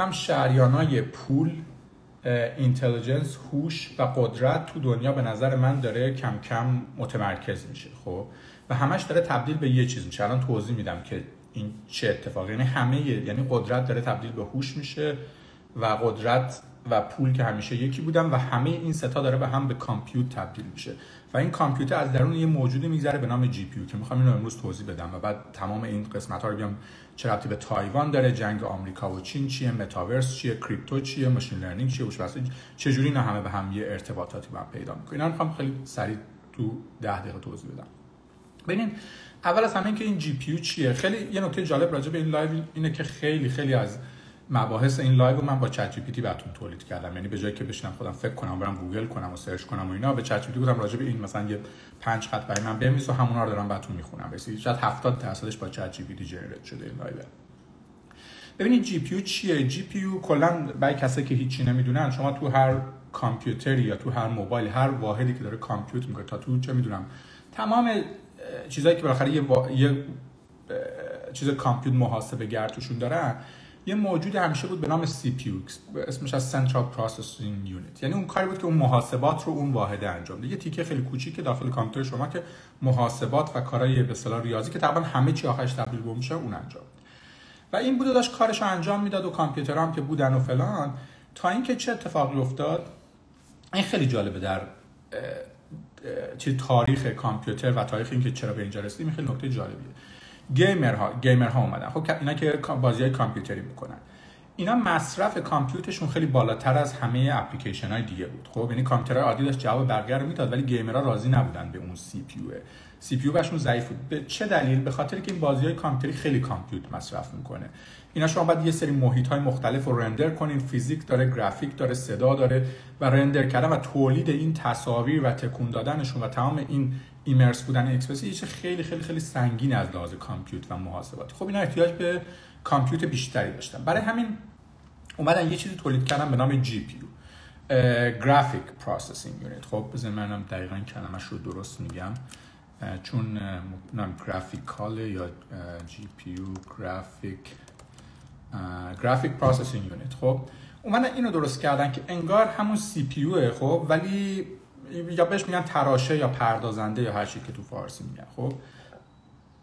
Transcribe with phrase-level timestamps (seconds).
[0.00, 1.50] هم شریانای پول
[2.56, 8.26] intelligence هوش و قدرت تو دنیا به نظر من داره کم کم متمرکز میشه خب؟
[8.70, 10.24] و همش داره تبدیل به یه چیز میشه.
[10.24, 12.52] الان توضیح میدم که این چه اتفاقی.
[12.52, 15.16] یعنی همه یعنی قدرت داره تبدیل به هوش میشه
[15.76, 19.68] و قدرت و پول که همیشه یکی بودن و همه این ستا داره به هم
[19.68, 20.92] به compute تبدیل میشه.
[21.34, 24.62] و این کامپیوتر از درون یه موجودی میگذره به نام GP که می‌خوام اینو امروز
[24.62, 26.76] توضیح بدم و بعد تمام این قسمت ها رو بیام
[27.20, 31.58] چه ربطی به تایوان داره؟ جنگ آمریکا و چین چیه؟ متاورس چیه؟ کریپتو چیه؟ machine
[31.58, 32.06] learning چیه؟
[32.76, 35.74] چه جوری اینا همه به هم یه ارتباطاتی با هم پیدا می‌کنه اینا می‌خوام خیلی
[35.84, 36.16] سریع
[36.52, 37.86] تو 10 دقیقه توضیح بدم.
[38.68, 38.92] ببینین
[39.44, 42.50] اول از همه اینکه این GP چیه؟ خیلی یه نکته جالب راجع به این live
[42.74, 43.98] اینه که خیلی خیلی از
[44.50, 47.14] مباحث این live رو من با ChatGPT براتون تولید کردم.
[47.14, 49.92] یعنی به جایی که بشینم خودم فکر کنم برم گوگل کنم و search کنم و
[49.92, 51.58] اینا به ChatGPT گفتم راجع به این مثلا یه
[52.00, 54.30] پنج خط برای من بنویس و همونا رو دارم براتون می‌خونم.
[54.32, 57.16] رسید شاید 70 درصدش با ChatGPT generate شده این live.
[58.58, 62.76] ببینید GP چیه؟ GPU کلا برای کسایی که هیچی نمی‌دونن شما تو هر
[63.12, 67.06] کامپیوتری یا تو هر موبایل هر واحدی که داره compute می‌کنه تا تو چه می‌دونم
[67.52, 67.90] تمام
[68.68, 69.42] چیزایی که بالاخره یه,
[69.76, 70.04] یه
[71.32, 73.34] چیز compute محاسبه گر توشون دارن
[73.90, 75.70] یه موجود همیشه بود به نام CPU
[76.08, 78.02] اسمش از Central Processing Unit.
[78.02, 81.02] یعنی اون کاری بود که اون محاسبات رو اون واحده انجام ده یه تیکه خیلی
[81.02, 82.42] کوچیک داخل کامپیوتر شما که
[82.82, 86.54] محاسبات و کارهای به اصطلاح ریاضی که تقریبا همه چی آخرش تبدیل به میشه اون
[86.54, 86.82] انجام
[87.72, 90.94] و این بود داشت کارش انجام می‌داد و کامپیوتر هم که بودن و فلان.
[91.34, 92.86] تا اینکه چه اتفاقی افتاد؟
[93.74, 94.60] این خیلی جالبه در
[96.38, 99.94] چه تاریخ کامپیوتر و تاریخ اینکه چرا به اینجا رسیدیم خیلی نکته جالبیه.
[100.54, 101.88] gamer ها gamer ها اومدن.
[101.88, 102.50] خب اینا که
[102.82, 103.96] بازی های کامپیوتری می‌کنن.
[104.56, 108.48] اینا مصرف کامپیوترشون خیلی بالاتر از همه اپلیکیشن های دیگه بود.
[108.52, 111.94] خب یعنی کامپیوتر عادی داشت جواب رو می‌داد ولی gamer ها راضی نبودن به اون
[111.94, 112.40] CP
[113.00, 114.08] CP بهشون ضعیف بود.
[114.08, 117.68] به چه دلیل؟ به خاطر که این بازی های کامپیوتری خیلی compute مصرف می‌کنه.
[118.14, 120.58] اینا شما باید یه سری محیط های مختلف رو render کنین.
[120.58, 122.66] فیزیک داره گرافیک داره صدا داره
[123.00, 126.92] و render کردن و تولید این تصاویر و تکون دادنشون و تمام این
[127.24, 131.46] immerse بودن experience ای یه خیلی خیلی خیلی سنگین از لحاظ compute و محاسبات خب
[131.46, 132.20] اینا احتیاج به
[132.64, 133.84] compute بیشتری داشتن.
[133.84, 134.26] برای همین
[135.16, 136.96] اومدن یه چیزی تولید کردن به نام GP
[138.24, 142.14] graphic processing unit خب بزن منم دقیقا کلمش رو درست میگم.
[143.02, 143.40] چون
[143.92, 145.28] نام graphical یا
[145.86, 146.44] GPU
[146.78, 147.38] graphic
[149.02, 150.40] graphic processing unit خب
[150.82, 154.46] اومدن اینو درست کردن که انگار همون CP خب ولی
[155.10, 158.52] یا بهش میگن تراشه یا پردازنده یا هر چی که تو فارسی میگن خب.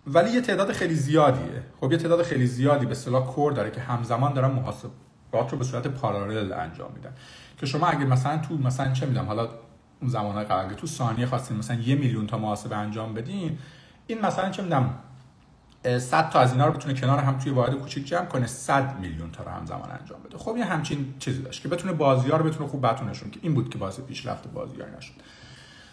[0.08, 1.64] ولی یه تعداد خیلی زیادیه.
[1.82, 5.64] خب یه تعداد خیلی زیادی به اصطلاح core داره که همزمان دارن محاسبات رو به
[5.64, 7.14] صورت parallel انجام میدن.
[7.58, 9.50] که شما اگه مثلا تو مثلا چه می‌دونم حالا
[10.02, 10.74] اون زمانهای قبل.
[10.74, 13.58] تو ثانیه خواستین مثلا یه میلیون تا محاسبه انجام بدین
[14.08, 14.94] این مثلا چه می‌دونم
[16.00, 19.32] 100 تا از اینا رو بتونه کنار هم توی واحد کوچیک جمع کنه 100 میلیون
[19.32, 20.38] تا رو همزمان انجام بده.
[20.38, 23.54] خب یه همچین چیزی داشت که بتونه بازی ها رو بتونه خوب بتونشون که این
[23.54, 25.14] بود که باعث پیشرفت بازی ها نشد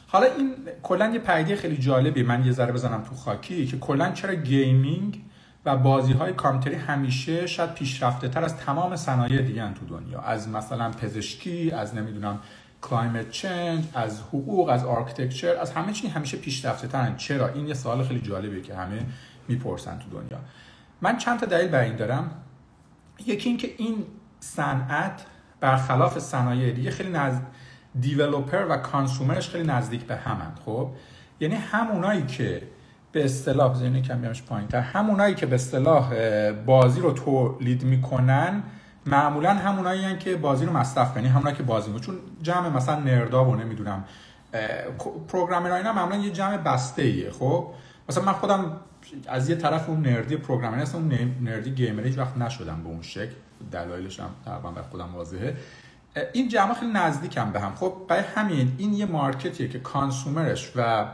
[0.06, 4.12] حالا این کلا یه پدیده خیلی جالبی من یه ذره بزنم تو خاکی که کلا
[4.12, 5.25] چرا gaming
[5.64, 10.20] و بازی های کامپیوتری همیشه شاید پیشرفته تر از تمام صنایع دیگه تو دنیا.
[10.20, 12.38] از مثلا پزشکی از نمی‌دونم
[12.84, 17.17] climate change از حقوق از architecture از همه چی همیشه پیشرفته ترن.
[17.17, 19.06] چرا؟ این یه سوال خیلی جالبیه که همه
[19.49, 20.39] می‌پرسن تو دنیا.
[21.00, 22.31] من چند تا دلیل برای این دارم.
[23.27, 24.05] یکی اینکه این
[24.41, 25.25] صنعت
[25.61, 27.43] برخلاف صنایع دیگه خیلی نزد
[28.00, 30.91] developer و consumer ش خیلی نزدیک به همند خب؟
[31.41, 32.62] یعنی همونایی که
[33.12, 34.81] به اصطلاح بزنین کم بیامش پایینتر.
[34.81, 36.12] همونایی که به اصطلاح
[36.53, 38.62] بازی رو تولید می‌کنن
[39.06, 41.26] معمولا همونایی که بازی رو مصرف کنن.
[41.26, 44.04] همونایی که بازی رو چون جمع مثلا نردا و نمی‌دونم
[45.28, 47.70] پروگرامرها اینا معمولا یه جمع بسته ایه خب؟
[48.09, 48.76] مثلا من خودم
[49.28, 53.03] از یه طرف اون نردی پروگرامر هستم اون نردی گیمر هیچ وقت نشدم به اون
[53.03, 53.34] شکل.
[53.72, 55.56] دلایلش هم تقریبا به خودم واضحه.
[56.32, 57.75] این جمع خیلی نزدیکم به هم.
[57.75, 61.06] خب برای همین این یه مارکتیه که کانسومرش و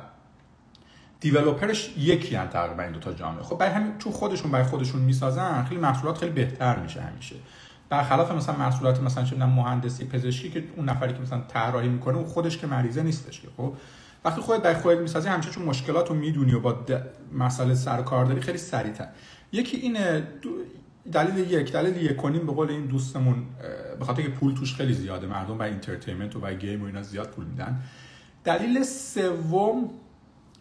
[1.21, 3.43] دیولوپرش یکی هم تقریبا این دو تا جامعه.
[3.43, 7.37] خب برای همین تو خودشون برای خودشون می‌سازن خیلی محصولات خیلی بهتر میشه همیشه.
[7.91, 12.27] برخلاف مثلا محصولات مثلا چه مهندسی پزشکی که اون نفری که مثلا طراحی می‌کنه اون
[12.27, 13.73] خودش که مریضه نیستش که خب؟
[14.25, 16.77] وقتی خودت برای خودت می‌سازی همیشه چون مشکلات رو می‌دونی و با
[17.33, 19.09] مسئله سر کار داری خیلی سریعتر.
[19.53, 20.29] یکی اینه
[21.13, 23.47] دلیل یک دلیل یک کنیم به قول این دوستمون
[23.99, 27.03] به خاطر که پول توش خیلی زیاده مردم برای entertainment و برای game و اینا
[27.03, 27.83] زیاد پول میدن.
[28.45, 29.91] دلیل سوم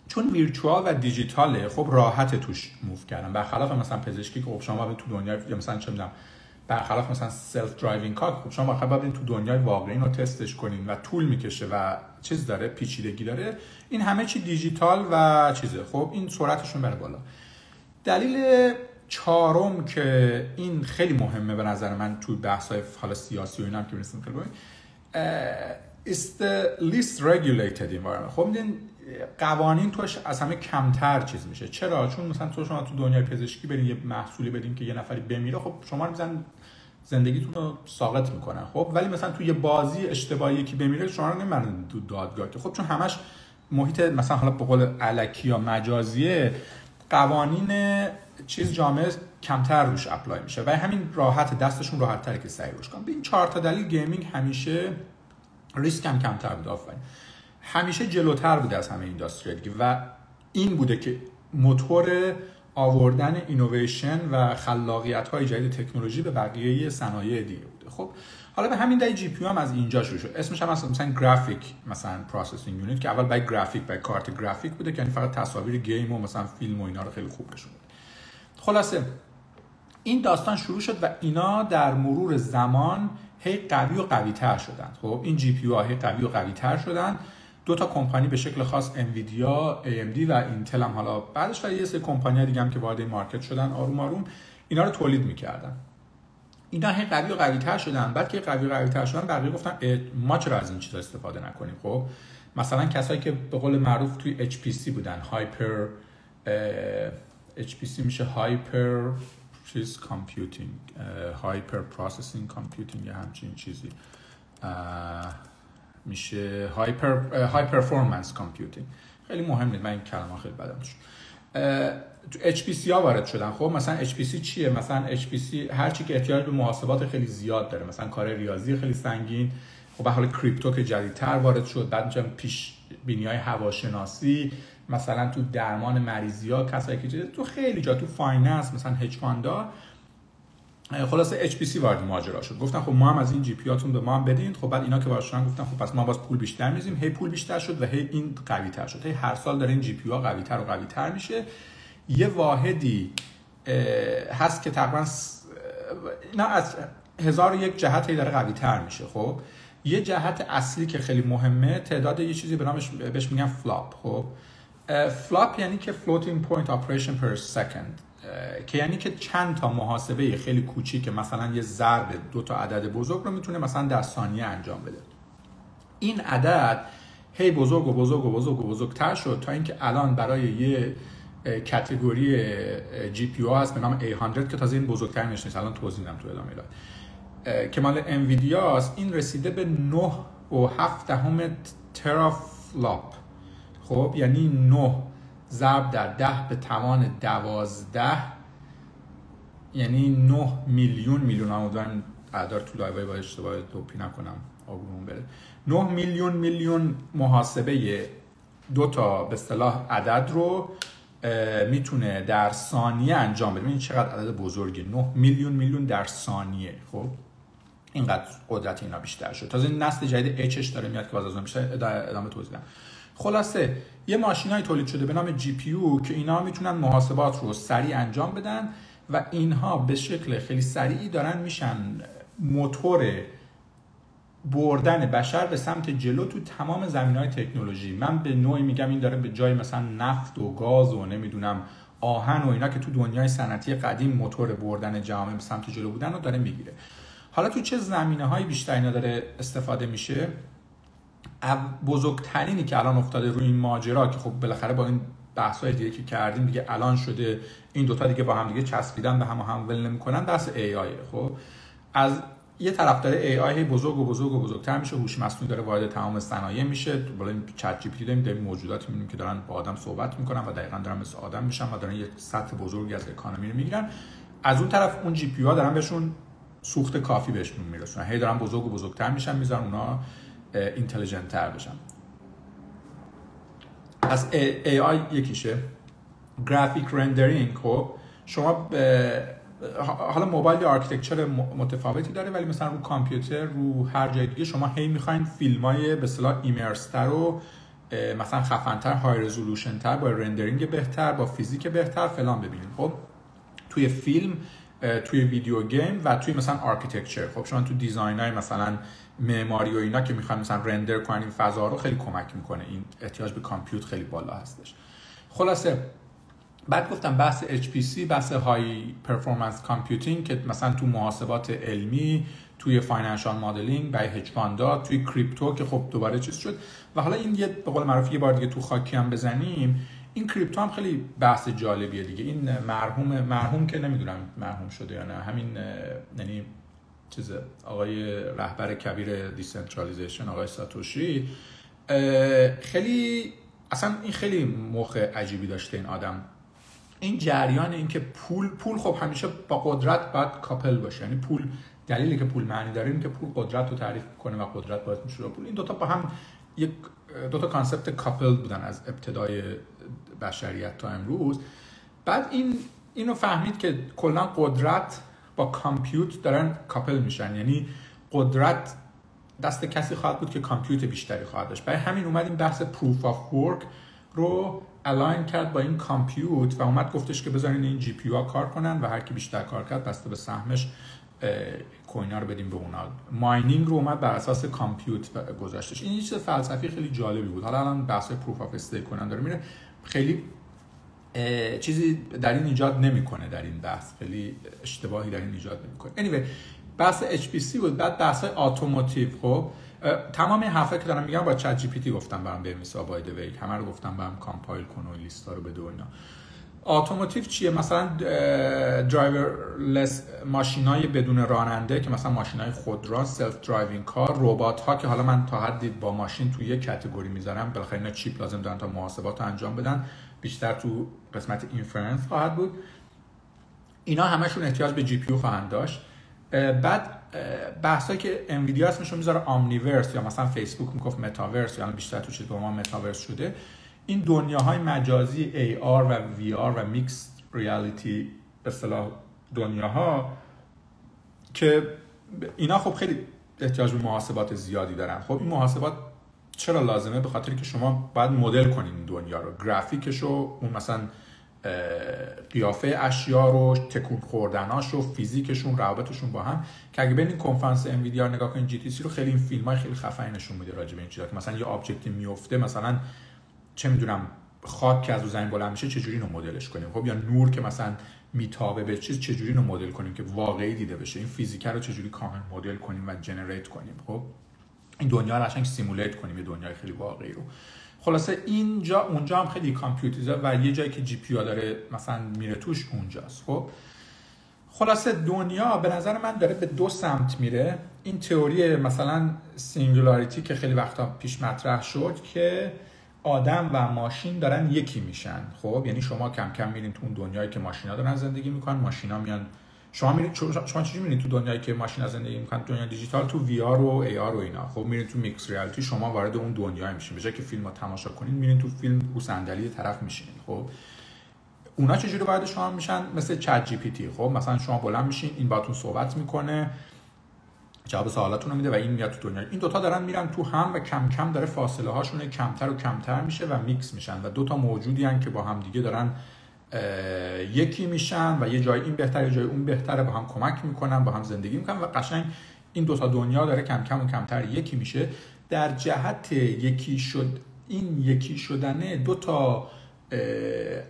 [0.08, 3.34] چون virtual و دیجیتاله خب راحت توش move کردن.
[3.34, 6.12] برخلاف مثلا پزشکی که خب شما تو دنیا یا مثلا چه می‌دونم
[6.70, 10.96] برخلاف مثلا self-driving car خب شما باید باید تو دنیای واقعی رو تستش کنین و
[10.96, 13.58] طول می‌کشه و چیز داره پیچیدگی داره.
[13.90, 15.84] این همه چی دیجیتال و چیزه.
[15.84, 17.18] خب این سرعتشون بره بالا.
[18.04, 18.74] دلیل
[19.08, 23.84] چهارم که این خیلی مهمه به نظر من توی بحث های حالا سیاسی و اینا
[23.84, 24.36] که می‌رسیم خیلی
[26.40, 28.32] the least regulated environment.
[28.36, 28.74] خب میدین
[29.38, 31.68] قوانین توش از همه کمتر چیز میشه.
[31.68, 35.20] چرا؟ چون مثلا تو شما تو دنیای پزشکی برین یه محصولی بدین که یه نفری
[35.20, 36.46] بمیره خب شما رو میزن
[37.10, 41.42] زندگیتون رو ساقط می‌کنن خب ولی مثلا تو یه بازی اشتباهی که بمیره شما رو
[41.42, 42.60] نمی‌برن تو دادگاه که.
[42.60, 43.20] خب چون همش
[43.72, 46.56] محیط مثلا حالا به قول علکی یا مجازیه
[47.10, 48.08] قوانین
[48.48, 49.08] چیز جامعه
[49.44, 53.04] کمتر روش apply میشه و همین راحت دستشون راحت تره که سعی روش کنن.
[53.04, 54.94] به این چهار تا دلیل gaming همیشه
[55.76, 57.00] ریسک هم کمتر بود آفرین.
[57.62, 59.98] همیشه جلوتر بوده از همه industry دیگه و
[60.52, 61.18] این بوده که
[61.54, 62.34] موتور
[62.80, 67.90] آوردن اینویشن و خلاقیت های جدید تکنولوژی به بقیه صنایع دیگه بوده.
[67.90, 68.10] خب
[68.56, 70.32] حالا به همین دلیل GPU هم از اینجا شروع شد.
[70.36, 74.92] اسمش هم مثلا graphic مثلا processing unit که اول برای گرافیک برای کارت گرافیک بوده
[74.92, 77.72] که یعنی فقط تصاویر game و مثلا فیلم و اینا رو خیلی خوب نشون
[78.62, 79.06] خلاصه
[80.04, 83.10] این داستان شروع شد و اینا در مرور زمان
[83.40, 86.78] هی قوی و قوی تر شدن خب این GPU ها هی قوی و قوی تر
[86.78, 87.20] شدن
[87.70, 91.86] دو تا کمپانی به شکل خاص انویدیا AMD و اینتل هم حالا بعدش و یه
[91.86, 94.24] سری کمپانی دیگه هم که وارد market شدن آروم آروم
[94.68, 95.76] اینا رو تولید می‌کردن.
[96.70, 98.14] اینا هی قوی و قوی تر شدن.
[98.14, 101.48] بعد که قوی و قوی تر شدن بقیه گفتن ما چرا از این چیزا استفاده
[101.48, 102.06] نکنیم؟ خب
[102.56, 105.20] مثلا کسایی که به قول معروف توی HPC بودن.
[105.20, 105.88] hyper
[107.58, 109.12] HPC میشه hyper
[109.74, 110.70] چیز computing
[111.42, 113.90] hyper processing computing یا همچین چیزی.
[116.06, 118.86] میشه hyper high performance computing
[119.28, 120.76] خیلی مهم نیست من این کلمه خیلی بدم
[122.32, 123.52] تو HPC ها وارد شدن.
[123.52, 127.86] خب مثلا HPC چیه؟ مثلا HPC هر چی که احتیاج به محاسبات خیلی زیاد داره.
[127.86, 129.52] مثلا کار ریاضی خیلی سنگین.
[129.98, 132.74] خب به هر حال crypto که جدیدتر وارد شد بعد میگم پیش
[133.06, 134.52] بینی های هواشناسی.
[134.90, 139.18] مثلا تو درمان مریضی ها کسایی که تو خیلی جا تو finance مثلا هج
[140.92, 142.60] خلاصه HPC وارد ماجرا شد.
[142.60, 144.54] گفتن خب ما هم از این GPU به ما هم بدین.
[144.54, 146.96] خب بعد اینا که شدن گفتن خب پس ما باز پول بیشتر می‌ریزیم.
[146.96, 149.06] هی پول بیشتر شد و هی این قوی تر شد.
[149.06, 151.44] هی هر سال داره این GPU ها قوی تر و قوی تر میشه.
[152.10, 153.14] یه واحدی
[154.34, 155.06] هست که تقریبا
[156.32, 156.76] اینا از
[157.20, 159.06] هزار یک جهت هی داره قوی تر میشه.
[159.06, 159.40] خب
[159.84, 163.94] یه جهت اصلی که خیلی مهمه تعداد یه چیزی به نامش بهش میگن FLOP.
[164.04, 164.26] خب
[165.10, 168.09] FLOP یعنی که floating point operation per second.
[168.68, 173.24] که یعنی که چند تا محاسبه خیلی کوچیک مثلا یه ضرب دو تا عدد بزرگ
[173.24, 174.98] رو می‌تونه مثلا در ثانیه انجام بده.
[176.00, 176.86] این عدد
[177.34, 180.96] هی بزرگ و بزرگ و بزرگ و بزرگتر شد تا اینکه الان برای یه
[181.46, 182.44] category
[183.14, 185.58] GPU هست به نام A100 که تازه این بزرگتر نیست.
[185.58, 186.52] الان توضیح میدم تو ادامه
[187.72, 190.12] که مال انویدیا این رسیده به 9
[190.52, 191.40] و 7 دهم
[191.94, 193.14] teraflop
[193.84, 194.96] خب یعنی 9
[195.52, 198.12] ضرب در 10 به توان 12
[199.74, 201.52] یعنی 9 میلیون میلیون.
[201.52, 202.04] امیدوارم
[202.34, 204.36] اعدار تو لایوهای با اشتباه دوپی نکنم
[204.68, 205.24] آگومون بره.
[205.68, 208.06] 9 میلیون میلیون محاسبه
[208.76, 210.70] دو تا به اصطلاح عدد رو
[211.70, 213.68] می‌تونه در ثانیه انجام بده.
[213.68, 216.76] این چقدر عدد بزرگی 9 میلیون میلیون در ثانیه.
[216.92, 217.06] خب؟
[217.94, 219.48] اینقدر قدرت اینا بیشتر شد.
[219.48, 222.58] تازه نسل جدید اچش داره میاد که باز از بیشتر ادامه توضیح
[223.22, 223.76] خلاصه
[224.08, 228.32] یه ماشینای تولید شده به نام جی پی که اینا می‌تونن محاسبات رو سریع انجام
[228.32, 228.70] بدن
[229.10, 231.78] و اینها به شکل خیلی سریعی دارن میشن
[232.40, 233.02] موتور
[234.46, 237.96] بردن بشر به سمت جلو تو تمام زمین های تکنولوژی.
[237.96, 241.62] من به نوعی میگم این داره به جای مثلا نفت و گاز و نمی‌دونم
[242.02, 246.14] آهن و اینا که تو دنیای صنعتی قدیم موتور بردن جامعه به سمت جلو بودن
[246.14, 246.74] رو داره می‌گیره.
[247.32, 250.28] حالا تو چه زمینه های بیشتر اینا داره استفاده میشه؟
[251.86, 255.02] بزرگترینی که الان افتاده روی این ماجرا که خب بالاخره با این
[255.36, 257.40] بحث های دیگه که کردیم دیگه الان شده
[257.74, 261.32] این دوتا دیگه با هم دیگه چسبیدن به هم هم ول نمی‌کنن دست AI خب
[261.94, 262.22] از
[262.60, 266.20] یه طرف داره AI بزرگ و بزرگ و بزرگتر میشه هوش مصنوعی داره وارد تمام
[266.20, 266.98] صنایع میشه.
[266.98, 270.78] بالا این ChatGPT داریم داریم موجوداتی می‌بینیم که دارن با آدم صحبت می‌کنن و دقیقا
[270.78, 273.90] دارن مثل آدم میشن و دارن یه سطح بزرگی از economy رو می‌گیرن.
[274.44, 276.12] از اون طرف اون GPU ها دارن بهشون
[276.62, 278.06] سوخت کافی بهشون میرسونن.
[278.06, 280.00] هی دارن بزرگ و بزرگتر میشن می‌ذارن اونا
[280.54, 281.72] intelligent تر بشن
[284.02, 285.58] از AI یکیشه.
[286.48, 287.92] graphic rendering خب.
[288.26, 288.70] شما
[290.14, 291.26] حالا موبایل architecture
[291.58, 295.96] متفاوتی داره ولی مثلا رو کامپیوتر رو هر جای دیگه شما هی می‌خواین فیلم های
[295.96, 297.42] به اصطلاح immersive تر و
[298.20, 302.94] مثلا خفنتر high resolution تر با rendering بهتر با فیزیک بهتر فلان ببینید خب
[303.70, 304.34] توی فیلم
[305.06, 307.28] توی video game و توی مثلا architecture.
[307.36, 308.78] خب شما تو design های مثلا
[309.20, 312.64] معماری و اینا که می‌خوان مثلا render کنن این فضا رو خیلی کمک می‌کنه.
[312.70, 314.74] این احتیاج به compute خیلی بالا هستش.
[315.30, 315.78] خلاصه
[316.70, 322.26] بعد گفتم بحث HPC بحث high performance computing که مثلا تو محاسبات علمی
[322.60, 324.32] توی financial modeling برای هج
[324.84, 326.58] توی crypto که خب دوباره چیز شد.
[326.96, 329.88] و حالا این یه به قول معروف یه بار دیگه تو خاکی هم بزنیم.
[330.14, 332.24] این crypto هم خیلی بحث جالبیه دیگه.
[332.24, 335.58] این مرحوم مرحوم که نمی‌دونم مرحوم شده یا نه همین
[336.18, 336.46] یعنی
[337.10, 337.32] چیز
[337.66, 341.30] آقای رهبر کبیر decentralization آقای ساتوشی.
[342.62, 343.34] خیلی
[343.72, 346.22] اصلا این خیلی موقع عجیبی داشته این آدم.
[347.00, 351.04] این جریان این که پول پول خب همیشه با قدرت باید couple باشه.
[351.04, 351.48] یعنی پول
[351.88, 355.00] دلیلی که پول معنی داره این که پول قدرت رو تعریف کنه و قدرت باید
[355.06, 355.24] میشه.
[355.24, 356.12] پول این دوتا با هم
[356.58, 356.72] یک
[357.32, 359.44] دوتا concept couple بودن از ابتدای
[360.22, 361.40] بشریت تا امروز.
[362.06, 362.60] بعد این
[362.94, 365.00] اینو فهمید که کلا قدرت
[365.40, 367.36] با compute دارن couple میشن.
[367.36, 367.68] یعنی
[368.12, 368.76] قدرت
[369.44, 371.66] دست کسی خواهد بود که compute بیشتری خواهد داشت.
[371.66, 373.62] برای همین اومد این بحث proof of work
[374.14, 378.82] رو align کرد با این compute و اومد گفتش که بذارین این GPU کار کنن
[378.82, 380.72] و هر کی بیشتر کار کرد بسته به سهمش
[381.88, 382.78] coin ا رو بدیم به اونا.
[383.12, 385.10] mining رو اومد بر اساس compute
[385.42, 385.84] گذاشتش.
[385.84, 387.44] این چیز فلسفی خیلی جالبی بود.
[387.44, 389.42] حالا الان بحث proof of stake کنن داره میره.
[389.84, 390.24] خیلی
[391.62, 393.94] چیزی در این ایجاد نمی‌کنه در این بحث.
[394.00, 395.92] خیلی اشتباهی در این ایجاد نمی‌کنه.
[395.98, 396.26] Anyway
[396.78, 397.78] بحث HPC بود.
[397.78, 399.50] بعد بحث automotive خب
[400.14, 403.66] تمام حرفا که دارم میگم با ChatGPT گفتم برام به مثال باید وی همه رو
[403.66, 405.84] گفتم برام compile کن و لیستا رو بده و اینا.
[406.66, 407.88] automotive چیه؟ مثلا
[408.82, 415.04] driverless ماشینای بدون راننده که مثلا ماشینای خودران self driving car ربات ها که حالا
[415.04, 418.68] من تا حدی با ماشین توی یک category می‌ذارم بالاخره اینا chip لازم دارن تا
[418.68, 419.86] محاسبات انجام بدن.
[420.22, 422.60] بیشتر تو قسمت inference خواهد بود.
[423.86, 425.82] اینا همشون احتیاج به GPU خواهند داشت.
[426.32, 427.00] بعد
[427.62, 432.28] بحثایی که NVIDIA اسمشون می‌ذاره Omniverse یا مثلا فیسبوک می‌گفت متاورس یا بیشتر تو چیز
[432.28, 433.36] به ما متاورس شده.
[433.86, 438.12] این دنیاهای مجازی AR و VR و mixed reality
[438.44, 438.88] به اصطلاح
[439.36, 440.18] دنیاها
[441.34, 441.68] که
[442.38, 442.98] اینا خب خیلی
[443.40, 445.00] احتیاج به محاسبات زیادی دارن.
[445.00, 445.74] خب این محاسبات
[446.40, 449.32] چرا لازمه؟ به خاطر که شما باید مدل کنین دنیا رو.
[449.46, 450.80] گرافیکش رو اون مثلا
[452.30, 456.46] قیافه اشیا رو تکون خوردناش و فیزیکشون روابطشون با هم.
[456.74, 460.12] که اگه این کنفرانس NVIDIA نگاه کنین GTC رو خیلی این فیلم های خیلی خفنی
[460.12, 462.80] نشون میده راجع به این چیزا که مثلا یه object ی میفته مثلا
[463.56, 464.08] چه می‌دونم
[464.44, 467.42] خاک که از رو زمین بلند میشه چجوری اینو مدلش کنیم؟ خب یا نور که
[467.42, 467.74] مثلا
[468.14, 471.90] میتابه به چیز چجوری اینو مدل کنیم که واقعی دیده بشه؟ این فیزیک رو چجوری
[471.90, 474.04] کامل مدل کنیم و generate کنیم؟ خب
[474.80, 477.22] این دنیا رو قشنگ simulate کنیم یه دنیای خیلی واقعی رو.
[477.82, 482.70] خلاصه اینجا اونجا هم خیلی کامپیوتیزه و یه جایی که GPU داره مثلا میره توش
[482.74, 483.24] اونجاست.
[483.26, 483.50] خب؟
[484.52, 487.58] خلاصه دنیا به نظر من داره به دو سمت میره.
[487.84, 492.52] این تئوری مثلا singularity که خیلی وقتا پیش مطرح شد که
[493.04, 495.22] آدم و ماشین دارن یکی میشن.
[495.42, 499.00] خب؟ یعنی شما کم کم میرین تو اون دنیایی که ماشینا دارن زندگی می‌کنن ماشینا
[499.00, 499.26] میان
[499.72, 500.14] شما میرید
[500.46, 504.16] شما چجوری میرید تو دنیایی که ماشینا زندگی می‌کنن؟ دنیا دیجیتال تو VR و AR
[504.16, 504.48] و اینا.
[504.48, 506.96] خب میرین تو mixed reality شما وارد اون دنیای میشین.
[506.96, 510.16] به جای که فیلم رو تماشا کنین میرین تو فیلم رو صندلی طرف میشینین.
[510.28, 510.50] خب؟
[511.56, 515.98] اونا چجوری وارد شما میشن؟ مثل ChatGPT خب؟ مثلا شما بلند میشین این باتون صحبت
[515.98, 516.50] می‌کنه
[517.70, 520.54] جواب سوالاتون رو میده و این میاد تو دنیا این دوتا دارن میرن تو هم
[520.54, 524.38] و کم کم داره فاصله هاشون کمتر و کمتر میشه و میکس میشن و دوتا
[524.38, 525.92] موجودی هن که با هم دیگه دارن
[527.34, 530.84] یکی میشن و یه جای این بهتر یه جای اون بهتره با هم کمک می‌کنن
[530.84, 532.06] با هم زندگی می‌کنن و قشنگ
[532.54, 534.90] این دوتا دنیا داره کم کم و کمتر یکی میشه.
[535.30, 539.48] در جهت یکی شد این یکی شدنه دو تا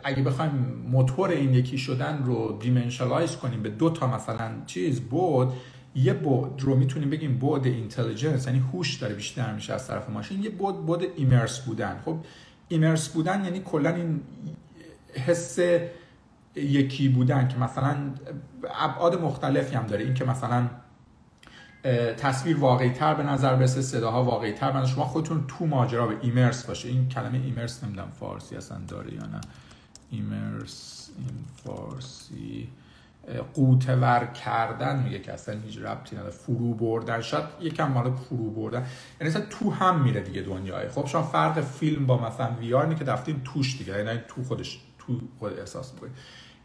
[0.04, 0.52] اگه بخوایم
[0.92, 5.54] موتور این یکی شدن رو dimensionalize کنیم به دو تا مثلا چیز بعد
[5.96, 10.44] یه بعد رو می‌تونیم بگیم بعد intelligence یعنی هوش داره بیشتر میشه از طرف ماشین.
[10.44, 12.02] یه بعد بعد immerse بودن.
[12.06, 12.18] خب
[12.68, 14.22] ایمرس بودن یعنی کلا این
[15.14, 15.60] حس
[16.56, 17.98] یکی بودن که مثلا
[18.80, 20.04] ابعاد مختلفی هم داره.
[20.04, 20.68] این که مثلا
[22.18, 26.16] تصویر واقعی تر به نظر برسه صداها واقعی تر بنده شما خودتون تو ماجرا به
[26.22, 26.90] ایمرس باشه.
[26.90, 29.42] این کلمه ایمرس نمی‌دونم فارسی اصلا داره یا نه.
[30.12, 32.70] ایمرس این فارسی.
[33.54, 36.32] قوتور کردن میگه که اصلا هیچ ربطی نداره.
[36.32, 37.22] فرو بردن.
[37.22, 38.86] شاید یکم مال فرو بردن.
[39.22, 40.90] یعنی مثلا تو هم میره دیگه دنیای.
[40.90, 44.06] خب شما فرق فیلم با مثلا VR که رفتین توش دیگه.
[44.06, 44.80] یعنی تو خودش
[45.18, 46.14] تو خود احساس می‌کنید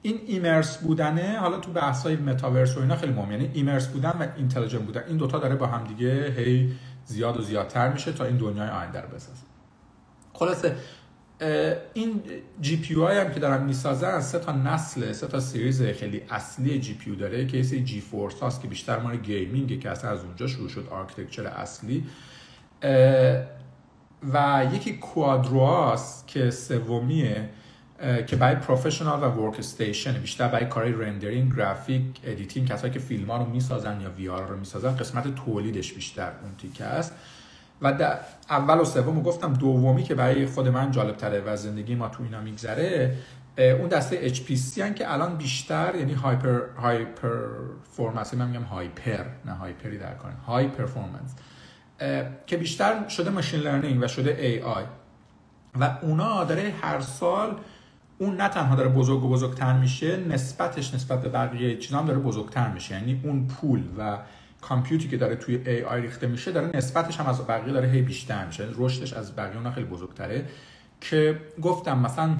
[0.02, 3.32] این immerse بودنه حالا تو بحث های متاورس و اینا خیلی مهمه.
[3.32, 6.72] یعنی immerse بودن و intelligent بودن این دوتا داره با هم دیگه هی
[7.04, 9.42] زیاد و زیادتر میشه تا این دنیای آینده رو بسازه.
[10.32, 10.76] خلاصه
[11.94, 12.22] این
[12.60, 17.46] GPU هم که دارن می‌سازن سه تا نسل سه تا series خیلی اصلی GPU داره
[17.46, 21.46] که یه GeForce هاست که بیشتر مال gaming که اصلا از اونجا شروع شد architecture
[21.46, 22.04] اصلی.
[24.32, 25.96] و یکی Quadro
[26.26, 27.48] که سومیه.
[28.26, 33.36] که برای professional و workstation بیشتر برای کارهای rendering گرافیک editing کسایی که فیلم ها
[33.36, 37.12] رو می‌سازن یا VR رو می‌سازن قسمت تولیدش بیشتر اون تیکه است.
[37.82, 38.18] و در
[38.50, 42.22] اول و سوم گفتم دومی که برای خود من جالب تره و زندگی ما تو
[42.22, 43.16] اینا میگذره
[43.58, 47.46] اون دسته HPC هن که الان بیشتر یعنی hyper high
[47.92, 51.34] performance من میگم hyper نه hyper ی در کار high performance
[52.46, 54.84] که بیشتر شده ماشین لرنینگ و شده AI
[55.80, 57.56] و اونا داره هر سال
[58.24, 62.18] اون نه تنها داره بزرگ و بزرگتر میشه نسبتش نسبت به بقیه چیزا هم داره
[62.18, 62.94] بزرگتر میشه.
[62.94, 64.18] یعنی اون پول و
[64.60, 68.46] کامپیوتی که داره توی AI ریخته میشه داره نسبتش هم از بقیه داره هی بیشتر
[68.46, 68.68] میشه.
[68.76, 70.44] رشدش از بقیه اون خیلی بزرگتره.
[71.00, 72.36] که گفتم مثلا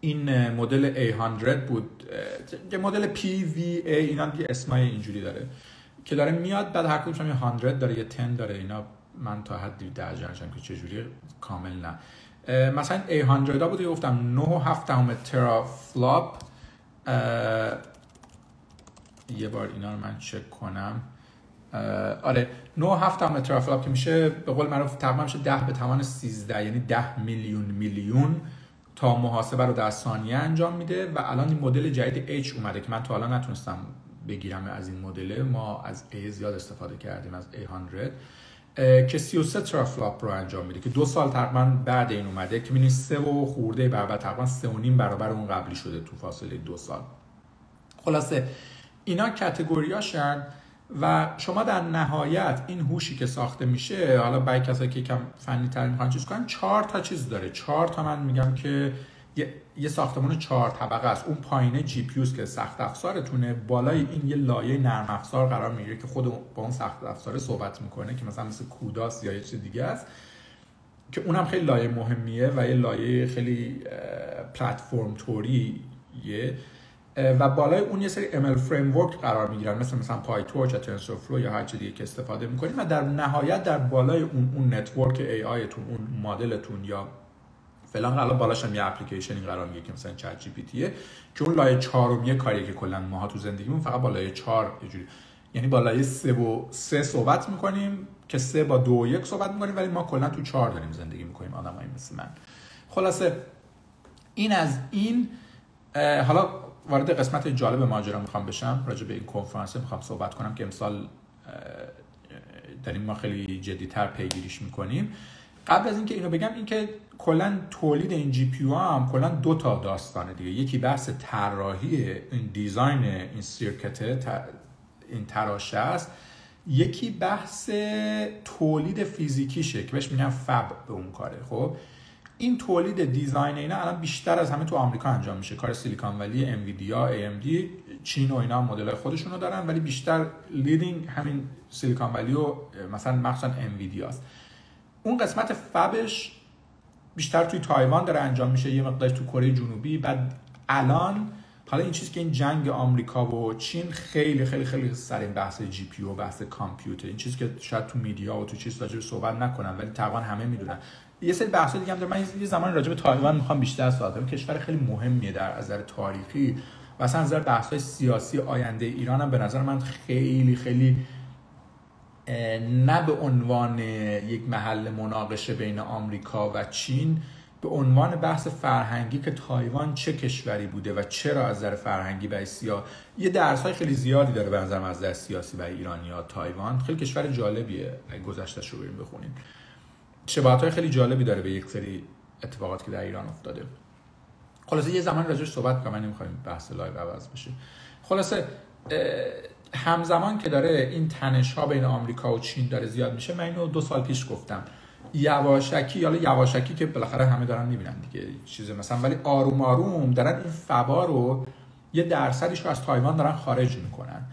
[0.00, 2.04] این مدل A100 بود
[2.72, 5.46] یه مدل PVA اینا دیگه اسمای اینجوری داره
[6.04, 8.84] که داره میاد بعد هر کدومش یه 100 داره یه 10 داره اینا
[9.18, 11.04] من تا حدی درجه که چجوری
[11.40, 11.98] کامل نه.
[12.48, 16.38] مثلا A100 بود گفتم 9 و 7 دهم teraflop
[19.36, 21.02] یه بار اینا رو من چک کنم.
[22.22, 25.72] آره 9 و 7 دهم teraflop که میشه به قول معروف تقریبا میشه 10 به
[25.72, 28.40] توان 13 یعنی 10 میلیون میلیون
[28.96, 32.90] تا محاسبه رو در ثانیه انجام میده و الان این مدل جدید H اومده که
[32.90, 33.78] من تا حالا نتونستم
[34.28, 35.42] بگیرم از این مدل.
[35.42, 38.10] ما از A زیاد استفاده کردیم از A100
[39.10, 42.90] که 33 ترافلاپ رو انجام میده که دو سال تقریبا بعد این اومده که می‌بینید
[42.90, 46.76] سه و خورده برابر تقریبا سه و نیم برابر اون قبلی شده تو فاصله دو
[46.76, 47.00] سال.
[48.04, 48.48] خلاصه
[49.04, 50.46] اینا کتگوریاشن
[51.00, 55.68] و شما در نهایت این هوشی که ساخته میشه حالا برای کسایی که کم فنی
[55.68, 57.50] تر می‌خوان چیز کنن چهار تا چیز داره.
[57.50, 58.92] چهار تا من میگم که
[59.76, 61.24] یه, ساختمان چهار طبقه است.
[61.26, 63.54] اون پایینه GPU که سخت افزارتونه.
[63.54, 67.82] بالای این یه لایه نرم افزار قرار می‌گیره که خود با اون سخت افزار صحبت
[67.82, 70.06] می‌کنه که مثلا مثل CUDA س یا یه چیز دیگه است.
[71.12, 73.80] که اونم خیلی لایه مهمیه و یه لایه خیلی
[74.54, 76.54] پلتفرم طوریه
[77.16, 79.78] و بالای اون یه سری ML framework قرار می‌گیرن.
[79.78, 82.78] مثل مثلا PyTorch یا TensorFlow یا هر چیزی که استفاده می‌کنیم.
[82.78, 87.08] و در نهایت در بالای اون اون network AI تون اون مدلتون یا
[87.92, 90.94] فلان قرار بالاش هم یه اپلیکیشنی قرار می‌گیره که مثلا چت جی پی تیه
[91.34, 95.06] که اون لایه چهارمیه کاری که کلا ماها تو زندگیمون فقط بالای 4 یه
[95.54, 99.76] یعنی بالای 3 و 3 صحبت می‌کنیم که 3 با 2 و 1 صحبت می‌کنیم
[99.76, 102.28] ولی ما کلا تو 4 داریم زندگی می‌کنیم آدمایی مثل من.
[102.88, 103.36] خلاصه
[104.34, 105.28] این از این
[106.26, 106.48] حالا
[106.88, 111.08] وارد قسمت جالب ماجرا می‌خوام بشم راجع به این کنفرانس می‌خوام صحبت کنم که امسال
[112.84, 115.12] داریم ما خیلی جدیتر پیگیریش می‌کنیم.
[115.68, 120.34] قبل از اینکه اینو بگم اینکه کلا تولید این GPU هم کلا دو تا داستانه
[120.34, 120.50] دیگه.
[120.50, 124.02] یکی بحث طراحی این design این circuit
[125.08, 126.10] این تراشه است.
[126.66, 127.70] یکی بحث
[128.44, 131.36] تولید فیزیکیشه که بهش میگن fab به اون کاره.
[131.50, 131.76] خب
[132.38, 135.56] این تولید design اینا الان بیشتر از همه تو آمریکا انجام میشه.
[135.56, 137.70] کار Silicon Valley NVIDIA دی
[138.04, 142.54] چین و اینا مدل خودشونو دارن ولی بیشتر leading همین Silicon Valley و
[142.92, 144.22] مثلا مخصوصا NVIDIA ست
[145.02, 146.32] اون قسمت fab ش
[147.16, 149.98] بیشتر توی تایوان داره انجام میشه یه مقدارش تو کره جنوبی.
[149.98, 150.34] بعد
[150.68, 151.28] الان
[151.70, 155.62] حالا این چیزی که این جنگ آمریکا و چین خیلی خیلی خیلی سر این بحث
[155.62, 157.06] GPU و بحث کامپیوتر.
[157.06, 160.44] این چیزی که شاید تو media و تو چیز راجع صحبت نکنن ولی تقریبا همه
[160.44, 160.78] می‌دونن.
[161.22, 162.10] یه سری بحث دیگه هم داره.
[162.10, 164.26] من یه زمان راجع به تایوان می‌خوام بیشتر صحبت کنم.
[164.26, 166.56] کشور خیلی مهمیه در از نظر تاریخی
[166.98, 170.96] و اصلا از نظر بحث سیاسی آینده ایران هم به نظر من خیلی خیلی
[172.60, 177.22] نه به عنوان یک محل مناقشه بین آمریکا و چین
[177.60, 182.46] به عنوان بحث فرهنگی که تایوان چه کشوری بوده و چرا از نظر فرهنگی برای
[182.46, 182.84] آسیا
[183.18, 186.78] یه درس های خیلی زیادی داره به نظر از نظر سیاسی و ایرانی ها تایوان.
[186.78, 189.34] خیلی کشور جالبیه اگه گذشتهش رو بریم بخونیم.
[190.26, 192.04] شباهت های خیلی جالبی داره به یک سری
[192.44, 193.62] اتفاقات که در ایران افتاده.
[194.66, 197.50] خلاصه یه زمان راجعش صحبت کنم من نمی‌خوایم بحث live عوض بشه.
[198.02, 198.44] خلاصه
[199.74, 203.66] همزمان که داره این تنش ها بین آمریکا و چین داره زیاد میشه من اینو
[203.66, 204.62] دو سال پیش گفتم.
[205.14, 210.34] یواشکی حالا یواشکی که بالاخره همه دارن می‌بینن دیگه چیز مثلا ولی آروم آروم دارن
[210.34, 211.46] این فبا رو
[211.92, 214.26] یه درصدیش رو از تایوان دارن خارج می‌کنن.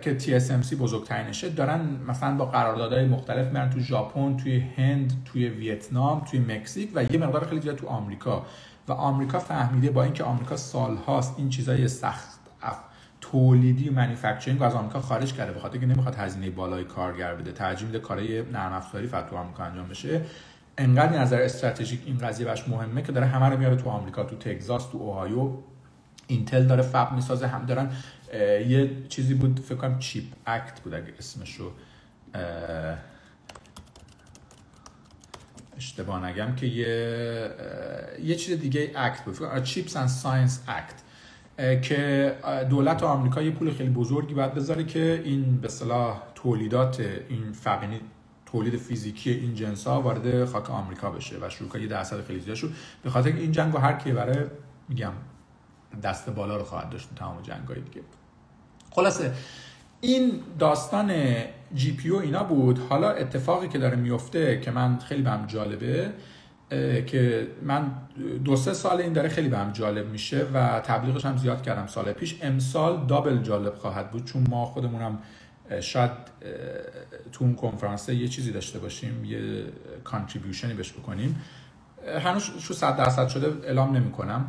[0.00, 6.20] که TSMC بزرگترینشه دارن مثلا با قراردادهای مختلف میرن تو ژاپن توی هند توی ویتنام
[6.30, 8.46] توی مکزیک و یه مقدار خیلی زیاد تو آمریکا.
[8.88, 12.39] و آمریکا فهمیده با اینکه آمریکا سالهاست این چیزای سخت
[13.20, 15.52] تولیدی و manufacturing از آمریکا خارج کرده.
[15.52, 17.52] بخاطر که نمی‌خواد هزینه بالای کارگر بده.
[17.52, 20.20] ترجیح میده کارهای نرم افزاری فقط تو آمریکا انجام بشه.
[20.78, 24.36] انقدر نظر استراتژیک این قضیه براش مهمه که داره همه رو میاره تو آمریکا تو
[24.36, 25.56] تگزاس تو اوهایو.
[26.26, 27.46] Intel داره fab می‌سازه.
[27.46, 27.90] هم دارن
[28.68, 31.72] یه چیزی بود فکر کنم Chip Act بود اگه اسمشو
[35.76, 37.50] اشتباه نگم که یه
[38.22, 39.62] یه چیز دیگه اکت بود.
[39.62, 40.94] چیپس اند ساینس اکت.
[41.58, 42.34] که
[42.70, 48.00] دولت آمریکا یه پول خیلی بزرگی باید بذاره که این به صلاح تولیدات این فقینی
[48.46, 52.56] تولید فیزیکی این جنس ها وارد خاک آمریکا بشه و شروع یه درصد خیلی زیاد
[52.56, 54.44] شد به خاطر این جنگ هر کی برای
[54.88, 55.12] میگم
[56.02, 58.00] دست بالا رو خواهد داشت تمام جنگ های دیگه.
[58.90, 59.32] خلاصه
[60.00, 61.12] این داستان
[61.74, 62.78] GPU اینا بود.
[62.78, 66.12] حالا اتفاقی که داره میفته که من خیلی بهم جالبه
[67.06, 67.90] که من
[68.44, 72.12] دو سه سال این داره خیلی بهم جالب میشه و تبلیغش هم زیاد کردم سال
[72.12, 72.38] پیش.
[72.42, 75.18] امسال double جالب خواهد بود چون ما خودمونم
[75.80, 76.10] شاید
[77.32, 79.64] تو اون کنفرانس یه چیزی داشته باشیم یه
[80.04, 81.42] contribution ی بهش بکنیم.
[82.24, 84.46] هنوز sure صد درصد شده اعلام نمی کنم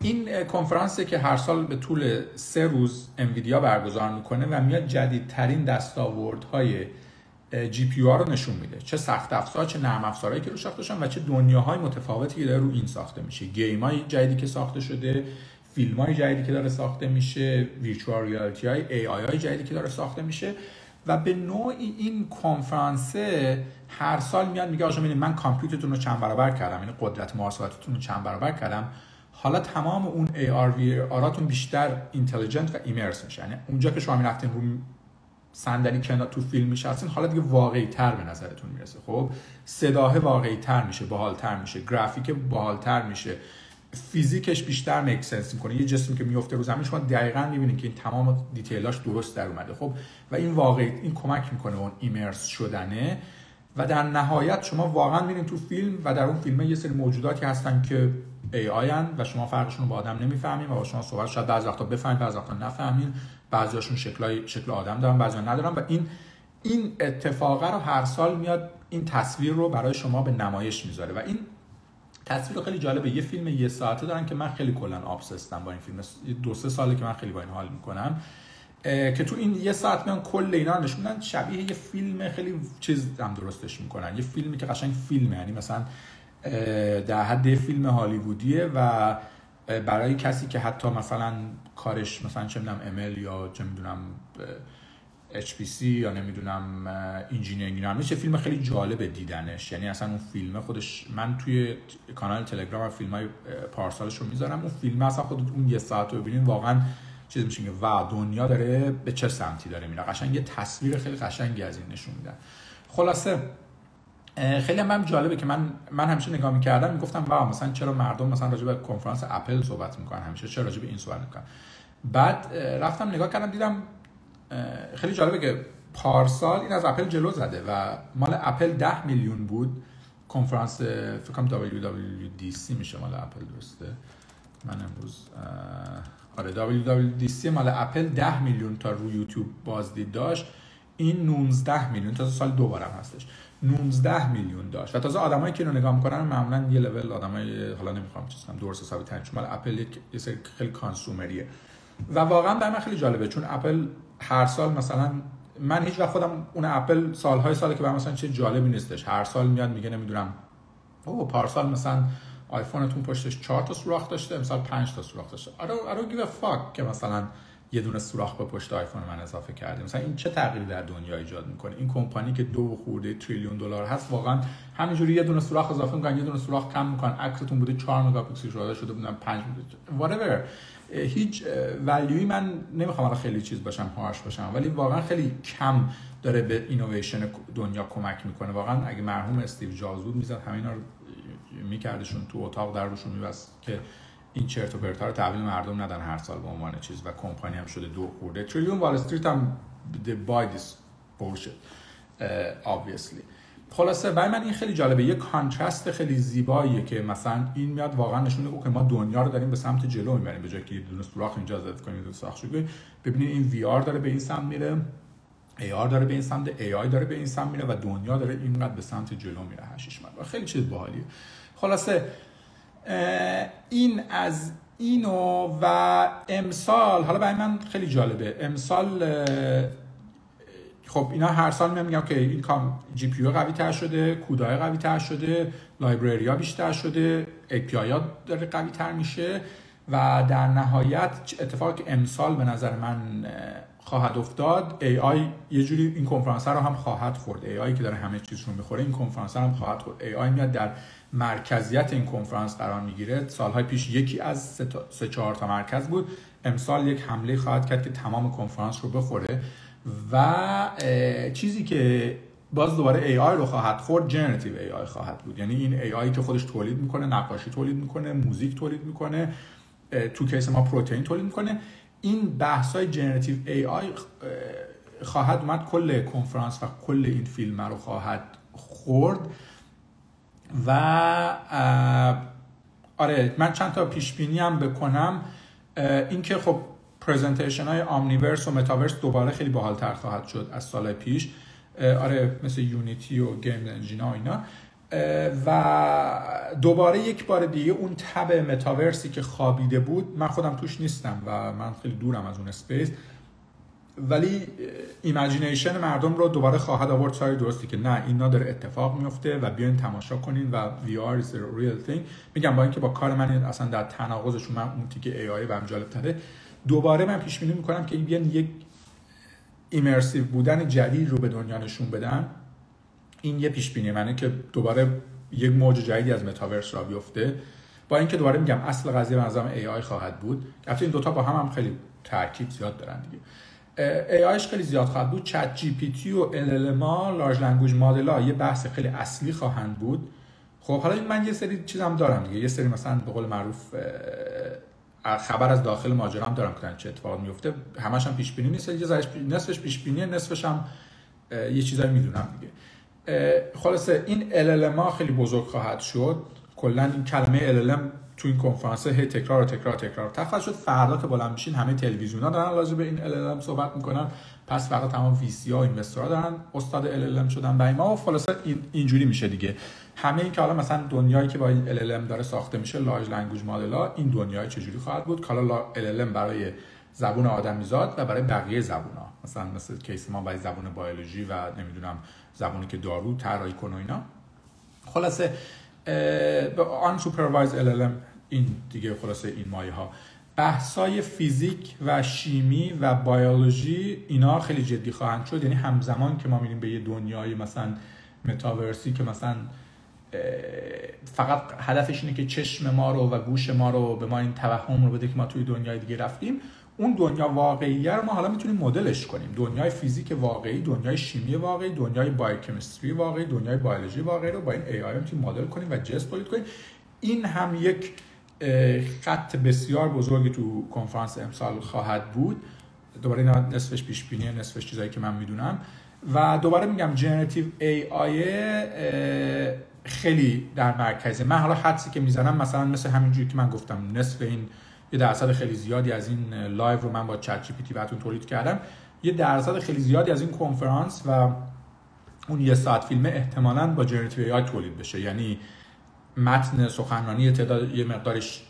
[0.00, 5.64] این کنفرانسی که هر سال به طول سه روز NVIDIA برگزار می‌کنه و میاد جدیدترین
[5.64, 6.86] دستاوردهای
[7.70, 8.78] GPU رو نشون میده.
[8.78, 12.46] چه سخت افزار چه نرم افزارهایی که رو ساخته شدن و چه دنیاهای متفاوتی که
[12.46, 13.46] داره رو این ساخته میشه.
[13.46, 15.24] game های جدیدی که ساخته شده
[15.74, 19.88] فیلم های جدیدی که داره ساخته میشه virtual reality های AI های جدیدی که داره
[19.88, 20.54] ساخته میشه
[21.06, 23.16] و به نوعی این کنفرانس
[23.88, 28.00] هر سال میاد میگه آقا من کامپیوترتون رو چند برابر کردم یعنی قدرت محاسباتتون رو
[28.00, 28.88] چند برابر کردم.
[29.32, 33.42] حالا تمام اون AR VR اتون بیشتر intelligent و immersive میشه.
[33.42, 34.60] یعنی اونجا که شما می‌رفتین رو
[35.52, 38.98] صندلی کنار تو فیلم میشستین حالا دیگه واقعی تر به نظرتون می‌رسه.
[39.06, 39.30] خب
[39.64, 43.36] صداه واقعی تر میشه باحال تر میشه گرافیک باحال تر میشه
[43.92, 45.74] فیزیکش بیشتر make sense می‌کنه.
[45.74, 49.36] یه جسمی که میفته رو زمین شما دقیقا می‌بینید که این تمام detail اش درست
[49.36, 49.74] در اومده.
[49.74, 49.94] خب
[50.30, 53.18] و این واقعی این کمک می‌کنه اون immerse شدنه.
[53.76, 57.46] و در نهایت شما واقعا میرین تو فیلم و در اون فیلم یه سری موجوداتی
[57.46, 58.10] هستن که
[58.52, 61.68] AI ان و شما فرقشون رو با آدم نمی‌فهمین و با شما صحبت شاید بعضی
[61.68, 63.14] وقتا بفهمید بعضی وقتا نفهمین.
[63.50, 65.74] بعضیاشون شکلای شکل آدم دارن بعضی ندارن.
[65.74, 66.06] و این
[66.62, 71.12] این اتفاقه رو هر سال میاد این تصویر رو برای شما به نمایش می‌ذاره.
[71.12, 71.38] و این
[72.26, 73.10] تصویر خیلی جالبه.
[73.10, 76.00] یه فیلم یه ساعته دارن که من خیلی کلا آبسستم با این فیلم.
[76.42, 78.20] دو سه ساله که من خیلی با این حال می‌کنم.
[78.82, 83.34] که تو این یه ساعت میان کل اینا نشون شبیه یه فیلم خیلی چیز هم
[83.34, 84.16] درستش می‌کنن.
[84.16, 85.36] یه فیلمی که قشنگ فیلمه.
[85.36, 85.84] یعنی مثلا
[87.06, 89.16] در حد فیلم هالیوودیه و
[89.86, 91.34] برای کسی که حتی مثلا
[91.76, 93.98] کارش مثلا چه می‌دونم ML یا چه می‌دونم
[95.34, 96.86] HPC یا نمی‌دونم
[97.32, 99.72] engineering میشه فیلم خیلی جالب دیدنش.
[99.72, 101.76] یعنی اصلا اون فیلم خودش من توی
[102.14, 103.26] کانال تلگرام فیلم های
[103.72, 104.60] پارسالش رو می‌ذارم.
[104.60, 106.80] اون فیلم اصلا خود اون یه ساعت رو ببینین واقعا
[107.28, 110.02] چیز میشه که و دنیا داره به چه سمتی داره میره.
[110.02, 112.34] قشنگ یه تصویر خیلی قشنگی از این نشون میدن
[112.88, 113.42] خلاصه
[114.36, 118.48] خیلی هم جالبه که من من همیشه نگاه می‌کردم می‌گفتم wow مثلا چرا مردم مثلا
[118.48, 121.42] راجع به کنفرانس اپل صحبت می‌کنن؟ همیشه چرا راجع به این صحبت می‌کنن؟
[122.12, 123.82] بعد رفتم نگاه کردم دیدم
[124.94, 129.82] خیلی جالبه که پارسال این از اپل جلو زده و مال اپل 10 میلیون بود.
[130.28, 133.86] کنفرانس فکر کنم WWDC میشه مال اپل درسته؟
[134.64, 135.28] من امروز
[136.36, 140.46] آره WWDC مال اپل 10 میلیون تا روی یوتیوب بازدید داشت.
[140.96, 143.26] این 19 میلیون تا سال دوبارم هستش.
[143.62, 144.96] 19 میلیون داشت.
[144.96, 148.56] و تازه آدمایی که اینو نگاه می‌کنن معمولا یه لول آدمای حالا نمی‌خوام چیز کنم
[148.56, 151.46] درست حسابی ترین مال اپل یه سری خیلی کانسومریه.
[152.14, 153.86] و واقعا برای خیلی جالبه چون اپل
[154.20, 155.12] هر سال مثلا
[155.60, 159.08] من هیچ وقت خودم اون اپل سالهای ساله که برای مثلا چه جالبی نیستش.
[159.08, 160.34] هر سال میاد میگه نمی‌دونم
[161.04, 162.04] او پارسال مثلا
[162.48, 165.50] آیفونتون پشتش 4 تا سوراخ داشته امسال 5 تا سوراخ داشته.
[165.58, 167.22] Don't give a fuck که مثلا
[167.72, 169.84] یه دونه سوراخ به پشت آیفون من اضافه کردیم.
[169.84, 173.86] مثلا این چه تغییری در دنیا ایجاد می‌کنه؟ این کمپانی که دو خورده تریلیون دلار
[173.86, 174.40] هست واقعا
[174.76, 177.12] همینجوری یه دونه سوراخ اضافه می‌کنن یه دونه سوراخ کم می‌کنن.
[177.12, 179.42] عکستون بوده 4 مگاپیکسل شده شده بودن 5
[180.00, 180.38] whatever.
[180.94, 181.44] هیچ
[181.86, 185.88] ولیوی من نمی‌خوام الان خیلی چیز باشم harsh باشم ولی واقعا خیلی کم
[186.22, 188.52] داره به اینویشن دنیا کمک می‌کنه.
[188.52, 190.80] واقعا اگه مرحوم استیو جابز بود می‌زد همینا رو
[191.70, 193.80] میکردشون تو اتاق در روشون میبست که
[194.32, 197.56] این چرت و پرتا رو تحویل مردم ندن هر سال به عنوان چیز و کمپانی
[197.56, 198.44] هم شده دو خورده.
[198.44, 199.56] تریلیون Wall Street هم
[200.26, 200.64] buy this
[201.20, 201.56] bullshit
[202.64, 203.22] obviously.
[203.70, 205.04] خلاصه برای من این خیلی جالبه.
[205.04, 209.30] یه contrast خیلی زیباییه که مثلا این میاد واقعا نشون میده که ما دنیا رو
[209.30, 210.42] داریم به سمت جلو می‌بریم.
[210.42, 212.46] به جای که یه دونه سوراخ اینجا زد کنیم دو ساخت
[213.04, 214.76] ببینید این VR داره به این سمت میره
[215.58, 218.74] AR داره به این سمت AI داره به این سمت میره و دنیا داره اینقدر
[218.74, 221.04] به سمت جلو میره هشیش من خیلی چیز باحالیه.
[221.56, 222.04] خلاصه
[223.70, 228.36] این از اینو و امسال حالا برای من خیلی جالبه.
[228.40, 229.04] امسال
[230.86, 234.76] خب اینا هر سال میگم که این کام GPU قوی تر شده CUDA ی قوی
[234.76, 239.40] تر شده library ها بیشتر شده API ها داره قوی تر میشه
[239.88, 243.26] و در نهایت اتفاقی که امسال به نظر من
[243.84, 245.16] خواهد افتاد AI
[245.50, 247.40] یه جوری این کنفرانس رو هم خواهد خورد.
[247.40, 249.96] AI که داره همه چیز رو می‌خوره این کنفرانس هم خواهد خورد.
[250.00, 250.70] AI میاد در
[251.12, 253.28] مرکزیت این کنفرانس قرار می‌گیره.
[253.28, 256.08] سالهای پیش یکی از سه, سه چهار تا مرکز بود.
[256.44, 259.40] امسال یک حمله خواهد کرد که تمام کنفرانس رو بخوره
[260.12, 260.70] و
[261.34, 262.16] چیزی که
[262.52, 265.38] باز دوباره AI رو خواهد خورد جنراتیو AI خواهد بود.
[265.38, 269.32] یعنی این AI که خودش تولید می‌کنه نقاشی تولید می‌کنه موزیک تولید می‌کنه
[270.14, 271.60] تو case ما پروتئین تولید می‌کنه.
[272.00, 274.00] این بحث های generative AI
[275.02, 279.18] خواهد اومد کل کنفرانس و کل این فیلم رو خواهد خورد.
[280.66, 280.70] و
[282.96, 285.20] آره من چند تا پیش بینی هم بکنم.
[286.10, 286.60] اینکه خب
[287.00, 291.28] presentation های Omniverse و متاورس دوباره خیلی باحالتر خواهد شد از سال پیش.
[291.78, 294.44] آره مثل Unity و game engine ها اینا.
[295.46, 296.20] و
[296.62, 301.52] دوباره یک بار دیگه اون تب متاورسی که خوابیده بود من خودم توش نیستم و
[301.52, 302.90] من خیلی دورم از اون space.
[304.08, 304.46] ولی
[305.02, 309.50] imagination مردم رو دوباره خواهد آورد side درستی که نه اینا داره اتفاق میفته و
[309.50, 312.00] بیاین تماشا کنین و VR is a real thing.
[312.34, 315.90] میگم با اینکه با کار من اصلا در تناقضشون من اون تیکه AI و جالب
[315.90, 316.16] تره
[316.68, 318.46] دوباره من پیش بینی می‌کنم که بیان یک
[319.70, 322.26] immersive بودن جدید رو به دنیا نشون بدن.
[323.22, 324.88] این یه پیش بینی منه که دوباره
[325.32, 327.34] یک موج جدیدی از متاورس را بیفته.
[327.88, 330.46] با اینکه دوباره میگم اصل قضیه به نظرم AI خواهد بود.
[330.66, 333.22] البته این دوتا با هم هم خیلی ترکیب زیاد دارن دیگه.
[334.38, 335.24] AI ش خیلی زیاد خواهد بود.
[335.24, 336.82] ChatGPT و LLM
[337.18, 340.08] large language model ها یه بحث خیلی اصلی خواهند بود.
[340.60, 342.38] خب حالا من یه سری چیزم دارم دیگه.
[342.38, 343.74] یه سری مثلا به قول معروف
[345.20, 347.54] خبر از داخل ماجرا هم دارم که چه اتفاق میفته.
[347.78, 348.68] همش هم پیش بینی نیست.
[348.68, 350.64] یه نصفش پیش بینیه نصفش هم
[351.32, 352.52] یه چیزایی می‌دونم دیگه.
[353.54, 356.16] خلاصه این LLM خیلی بزرگ خواهد شد.
[356.56, 357.80] کلا این کلمه LLM
[358.16, 360.10] تو این کنفرانس هی تکرار و تکرار و تکرار.
[360.10, 363.76] تخصص شد فردا که بالا میشین همه تلویزیون ها دارن راجع به این LLM صحبت
[363.76, 364.06] می‌کنن.
[364.46, 366.34] پس فردا تمام VC ها investor ها دارن.
[366.54, 369.56] استاد LLM شدن برای ما و خلاصه این اینجوری میشه دیگه.
[369.96, 373.44] همه این که حالا مثلا دنیایی که با این LLM داره ساخته میشه large language
[373.44, 376.52] model ها این دنیای چجوری خواهد بود؟ که حالا LLM برای
[376.92, 381.32] زبون آدمیزاد و برای بقیه زبون ها مثلا مثل case ما برای زبون بیولوژی و
[381.58, 381.98] نمی‌دونم
[382.34, 384.02] زبونی که دارو طراحی کنه اینا.
[384.86, 385.32] خلاصه
[386.82, 387.90] unsupervised LLM
[388.28, 389.90] این دیگه خلاصه این مایه ها.
[390.36, 395.42] بحثای فیزیک و شیمی و بیولوژی اینا خیلی جدی خواهند شد.
[395.42, 397.74] یعنی همزمان که ما میریم به یه دنیای مثلا
[398.24, 399.36] متاورسی که مثلا
[401.04, 404.84] فقط هدفش اینه که چشم ما رو و گوش ما رو به ما این توهم
[404.84, 406.40] رو بده که ما توی دنیای دیگه رفتیم
[406.80, 409.28] اون دنیا واقعی رو ما حالا می‌تونیم مدلش کنیم.
[409.36, 414.62] دنیای فیزیک واقعی دنیای شیمی واقعی دنیای biochemistry واقعی دنیای بیولوژی واقعی رو با این
[414.62, 416.44] AI می‌تونیم مدل کنیم و just تولید کنیم.
[417.00, 417.92] این هم یک
[419.02, 422.42] خط بسیار بزرگی تو کنفرانس امسال خواهد بود.
[423.02, 425.58] دوباره اینا نصفش پیش بینی نصفش چیزایی که من می‌دونم.
[426.14, 428.24] و دوباره میگم generative AI
[429.84, 431.24] خیلی در مرکزه.
[431.24, 434.48] من حالا حدسی که می‌زنم مثلا مثل همینجوری که من گفتم نصف این
[434.92, 438.60] یه درصد خیلی زیادی از این live رو من با ChatGPT براتون تولید کردم.
[439.02, 441.28] یه درصد خیلی زیادی از این کنفرانس و
[442.28, 445.00] اون یه ساعت فیلم احتمالاً با generative AI تولید بشه.
[445.00, 445.38] یعنی
[446.16, 448.42] متن سخنرانی تعداد یه مقدارش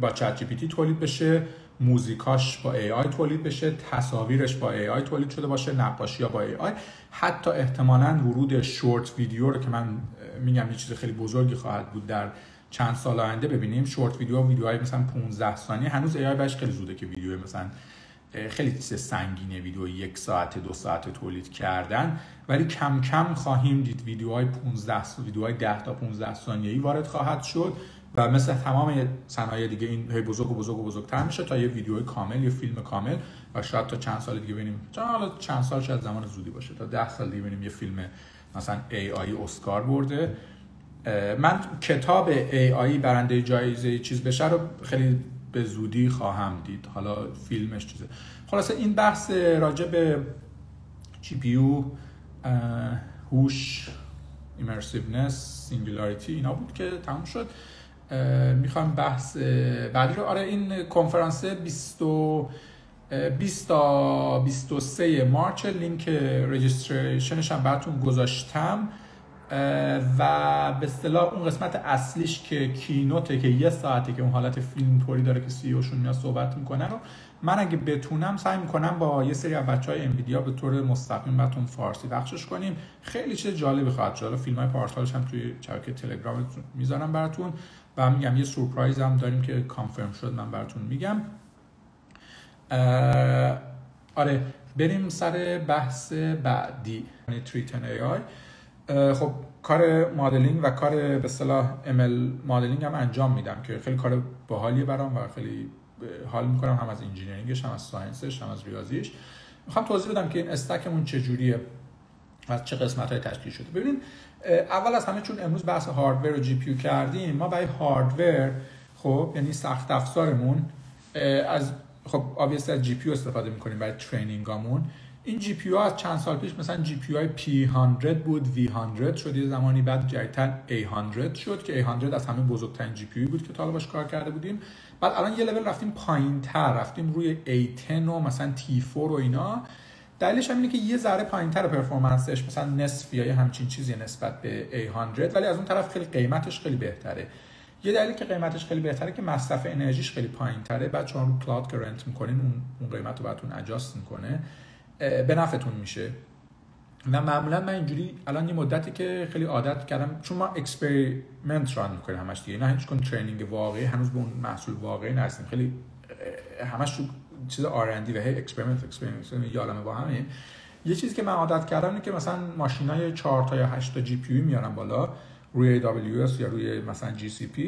[0.00, 1.42] با ChatGPT تولید بشه
[1.80, 6.72] موزیکاش با AI تولید بشه تصاویرش با AI تولید شده باشه نقاشی ها با AI
[7.10, 9.98] حتی احتمالا ورود short video رو که من
[10.44, 12.30] میگم یه چیز خیلی بزرگی خواهد بود در
[12.70, 13.84] چند سال آینده ببینیم.
[13.84, 15.88] شورت ویدیو ویدیوهای مثلا 15 ثانیه.
[15.88, 17.70] هنوز ای آی خیلی زوده که ویدیو مثلا
[18.48, 22.20] خیلی چیز سنگینه ویدیو یک ساعت دو ساعت تولید کردن.
[22.48, 27.72] ولی کم کم خواهیم دید ویدیوهای 15 ویدیوهای 10 تا 15 ثانیه‌ای وارد خواهد شد
[28.14, 31.68] و مثل تمام صنایع دیگه این هی بزرگ و بزرگ و بزرگتر میشه تا یه
[31.68, 33.16] ویدیو کامل یا فیلم کامل
[33.54, 34.80] و شاید تا چند سال دیگه ببینیم.
[34.96, 36.74] حالا چند سال شاید زمان زودی باشه.
[36.74, 38.04] تا 10 سال دیگه ببینیم یه فیلم
[38.54, 40.36] مثلا AI اسکار برده.
[41.38, 42.28] من کتاب
[42.76, 45.20] AI برنده جایزه چیز بشه رو خیلی
[45.52, 46.88] به زودی خواهم دید.
[46.94, 48.04] حالا فیلمش چیزه.
[48.46, 50.18] خلاصه این بحث راجع به
[51.22, 51.84] GPU
[53.30, 53.88] هوش
[54.58, 57.48] immersiveness singularity اینا بود که تموم شد.
[58.56, 59.36] می‌خوام بحث
[59.92, 62.02] بعدی رو آره این کنفرانس 20
[63.38, 66.08] 20 تا 23 March لینک
[66.48, 68.88] رجیستریشنش هم براتون گذاشتم.
[70.18, 74.98] و به اصطلاح اون قسمت اصلیش که کینوته که یه ساعته که اون حالت فیلم
[74.98, 76.98] طوری داره که سی اوشون میاد صحبت می‌کنه رو
[77.42, 81.36] من اگه بتونم سعی می‌کنم با یه سری از بچه های انویدیا به طور مستقیم
[81.36, 82.76] براتون فارسی بخشش کنیم.
[83.02, 84.36] خیلی چیز جالبی خواهد شد.
[84.36, 87.52] فیلم های پارسالش هم توی شبکه تلگرام می‌ذارم براتون
[87.96, 91.20] و میگم یه سورپرایز هم داریم که کانفرم شد من براتون میگم.
[94.14, 94.42] آره
[94.76, 97.06] بریم سر بحث بعدی.
[97.44, 97.98] تریتن AI
[98.90, 104.22] خب کار مدلینگ و کار به اصطلاح ML modeling هم انجام میدم که خیلی کار
[104.48, 105.70] باحالیه برام و خیلی
[106.26, 109.12] حال می‌کنم هم از engineering ش هم از science ش هم از ریاضیش.
[109.66, 111.60] می‌خوام توضیح بدم که این stack مون چجوریه
[112.48, 113.70] از چه قسمت های تشکیل شده.
[113.80, 114.02] ببینید
[114.70, 118.50] اول از همه چون امروز بحث hardware و GPU کردیم ما برای hardware
[118.96, 120.64] خب یعنی سخت افزارمون
[121.48, 121.72] از
[122.06, 124.84] خب obviously از GPU استفاده می‌کنیم برای training امون
[125.24, 129.82] این GPU از چند سال پیش مثلا GPU های P100 بود V100 شد یه زمانی
[129.82, 134.04] بعد جدیدتر A100 شد که A100 از همه بزرگترین GPU بود که تا باش کار
[134.04, 134.60] کرده بودیم.
[135.00, 139.62] بعد الان یه لول رفتیم پایین تر رفتیم روی A10 و مثلا T4 و اینا.
[140.18, 144.42] دلیلش هم اینه که یه ذره پایینتر performance ش مثلا نصف یا همچین چیزی نسبت
[144.42, 147.26] به A100 ولی از اون طرف خیلی قیمتش خیلی بهتره.
[147.84, 150.88] یه دلیلی که قیمتش خیلی بهتره که مصرف انرژیش خیلی پایینتره.
[150.88, 152.40] بعد چون رو cloud که rent می‌کنین
[152.80, 154.40] اون قیمت رو براتون adjust می‌کنه.
[155.00, 156.10] به نفعتون میشه.
[157.12, 161.90] و معمولا من اینجوری الان یه مدتی که خیلی عادت کردم چون ما experiment run
[161.90, 162.58] می‌کنیم همش دیگه.
[162.58, 165.46] نه هیچ کن training واقعی هنوز به اون محصول واقعی نرسیم.
[165.46, 165.72] خیلی
[166.64, 167.02] همش تو
[167.48, 170.26] چیز R&D و هی experiment experiment یه با همین
[170.84, 174.00] یه چیزی که من عادت کردم اینه که مثلا ماشینای 4 تا یا 8 تا
[174.00, 175.08] GPU میارم بالا
[175.54, 177.60] روی AWS یا روی مثلا GCP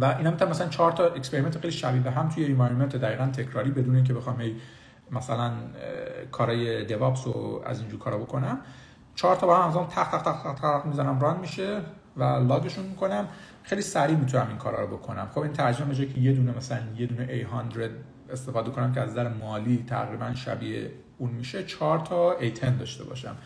[0.00, 3.94] و اینا مثلا 4 تا experiment خیلی شبیه به هم توی environment دقیقا تکراری بدون
[3.94, 4.36] اینکه بخوام
[5.12, 5.52] مثلا
[6.32, 8.58] کارای DevOps رو از اینجور کارا بکنم.
[9.14, 11.80] چهار تا با هم همزمان تق تق تق تق می‌زنم run میشه
[12.16, 13.28] و log شون می‌کنم.
[13.62, 15.28] خیلی سریع می‌تونم این کارا رو بکنم.
[15.34, 17.78] خب این ترجمه میشه که یه دونه مثلا یه دونه A100
[18.30, 21.64] استفاده کنم که از نظر مالی تقریبا شبیه اون میشه.
[21.64, 23.36] 4 تا A10 داشته باشم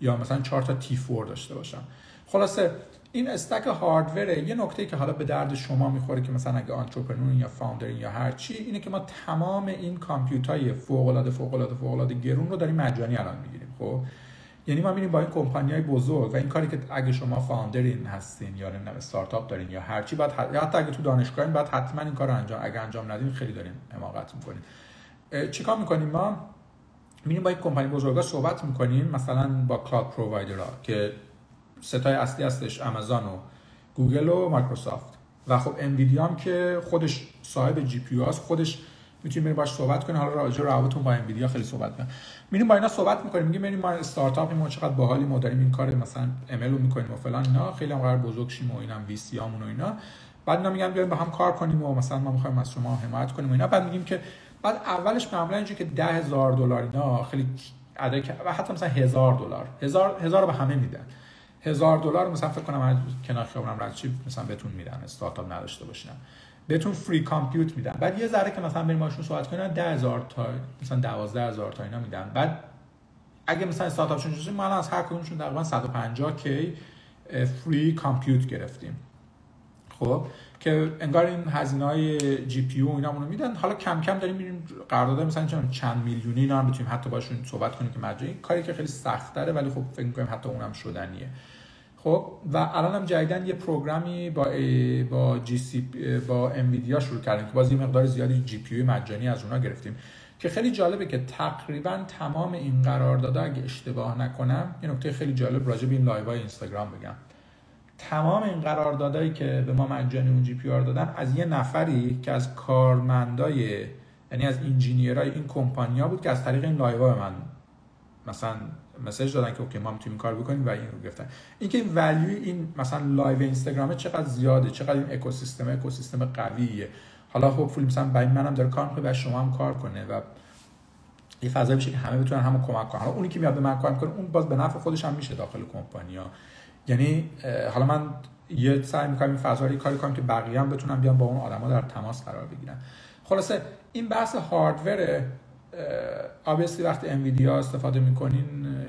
[0.00, 1.82] یا مثلا 4 تا T4 داشته باشم.
[2.26, 2.70] خلاصه
[3.14, 7.32] این استک هاردوره یه نکته که حالا به درد شما می‌خوره که مثلا اگه آنترپرنور
[7.34, 11.74] یا فاوندر یا هر چی اینه که ما تمام این کامپیوترهای فوق العاده فوق العاده
[11.74, 14.00] فوق العاده گرون رو داریم مجانی الان می‌گیریم خب؟
[14.66, 18.06] یعنی ما میریم با این کمپانی های بزرگ و این کاری که اگه شما فاوندرین
[18.06, 22.02] هستین یا نه استارتاپ دارین یا هر چی بعد حتی اگه تو دانشگاهین بعد حتما
[22.02, 24.62] این کار رو انجام اگه انجام ندیم خیلی داریم حماقت می‌کنیم
[25.50, 26.50] چیکار می‌کنیم ما؟
[27.24, 31.12] میریم با این کمپانی بزرگا صحبت می‌کنیم مثلا با cloud provider ها که
[31.84, 33.36] ستای اصلی هستش آمازون و
[33.94, 35.06] گوگل و مایکروسافت
[35.48, 38.78] و خب انویدیا هم که خودش صاحب GPU هست خودش
[39.24, 40.18] می‌تونیم بریم باش صحبت کنیم.
[40.18, 42.08] حالا راجع روابطمون با انویدیا خیلی صحبت کنیم.
[42.50, 45.70] میریم با اینا صحبت می‌کنیم میگیم بریم ما استارتاپ ما چقدر باحالی ما داریم این
[45.70, 47.72] کار مثلا ML رو می‌کنیم و فلان اینا.
[47.72, 49.92] خیلی هم قرار بزرگ شیم و اینم VC و اینا.
[50.46, 53.32] بعد اینا میگن بیایم با هم کار کنیم و مثلا ما می‌خوایم از شما حمایت
[53.32, 53.66] کنیم و اینا.
[53.66, 54.20] بعد میگیم که
[54.62, 57.46] بعد اولش معمولا اینجوری که 10000 دلار اینا خیلی
[57.96, 59.68] عدد و حتی مثلا هزار دلار.
[59.82, 61.04] هزار هزار به همه میدن.
[61.64, 65.84] هزار دلار مثلا فکر کنم از کنار خیابونم رد چی مثلا بهتون میدن استارتاپ نداشته
[65.84, 66.16] باشینم.
[66.66, 70.46] بهتون فری کامپیوت میدن بعد یه ذره که مثلا بریم باشون صحبت کنن 10000 تا
[70.82, 72.64] مثلا 12000 تا اینا میدن بعد
[73.46, 76.76] اگه مثلا استارتاپشون شده ما از هر کدومشون تقریبا 150 کی
[77.64, 78.96] فری کامپیوت گرفتیم.
[79.98, 80.26] خب
[80.60, 83.54] که انگار این هزینه های GPU و اینا رو میدن.
[83.54, 87.76] حالا کم کم داریم میریم قرارداد مثلا چند میلیونی اینا هم بتونیم حتی باشون صحبت
[87.76, 91.28] کنیم که مجانی کاری که خیلی سخت ولی خب فکر می‌کنیم حتی اونم شدنیه.
[92.04, 94.46] خب و الان هم جدیدن یه program ی با
[95.10, 95.88] با جی سی
[96.28, 99.96] با انویدیا شروع کردیم که باز یه مقدار زیادی GPU مجانی از اونها گرفتیم.
[100.38, 105.68] که خیلی جالبه که تقریبا تمام این قراردادها اگه اشتباه نکنم یه نکته خیلی جالب
[105.68, 107.14] راجع به این live های اینستاگرام بگم.
[107.98, 112.32] تمام این قراردادهایی که به ما مجانی اون GPU رو دادن از یه نفری که
[112.32, 113.86] از کارمندای
[114.32, 117.32] یعنی از engineer ای این کمپانیا بود که از طریق این live به من
[118.26, 118.54] مثلا
[119.06, 121.26] message دادن که okay ما می‌تونیم کار بکنیم و این رو گرفتن.
[121.58, 126.88] اینکه این value این مثلا live اینستاگرام چقدر زیاده چقدر این اکوسیستم اکوسیستم قویه.
[127.32, 130.20] حالا خب full مثلا برای منم داره کار می‌کنه و شما هم کار کنه و
[131.42, 133.00] یه فضایی بشه که همه بتونن همو کمک کنن.
[133.00, 135.34] حالا اونی که میاد به من کار می‌کنه اون باز به نفع خودش هم میشه
[135.34, 136.26] داخل کمپانیا
[136.86, 137.30] یعنی
[137.72, 138.00] حالا من
[138.50, 141.40] یه سعی می‌کنم این فضا رو کاری کنم که بقیه هم بتونن بیان با اون
[141.40, 142.76] آدما در تماس قرار بگیرن.
[143.24, 145.20] خلاصه این بحث hardware
[146.44, 148.46] obviously وقتی انویدیا استفاده می‌کنین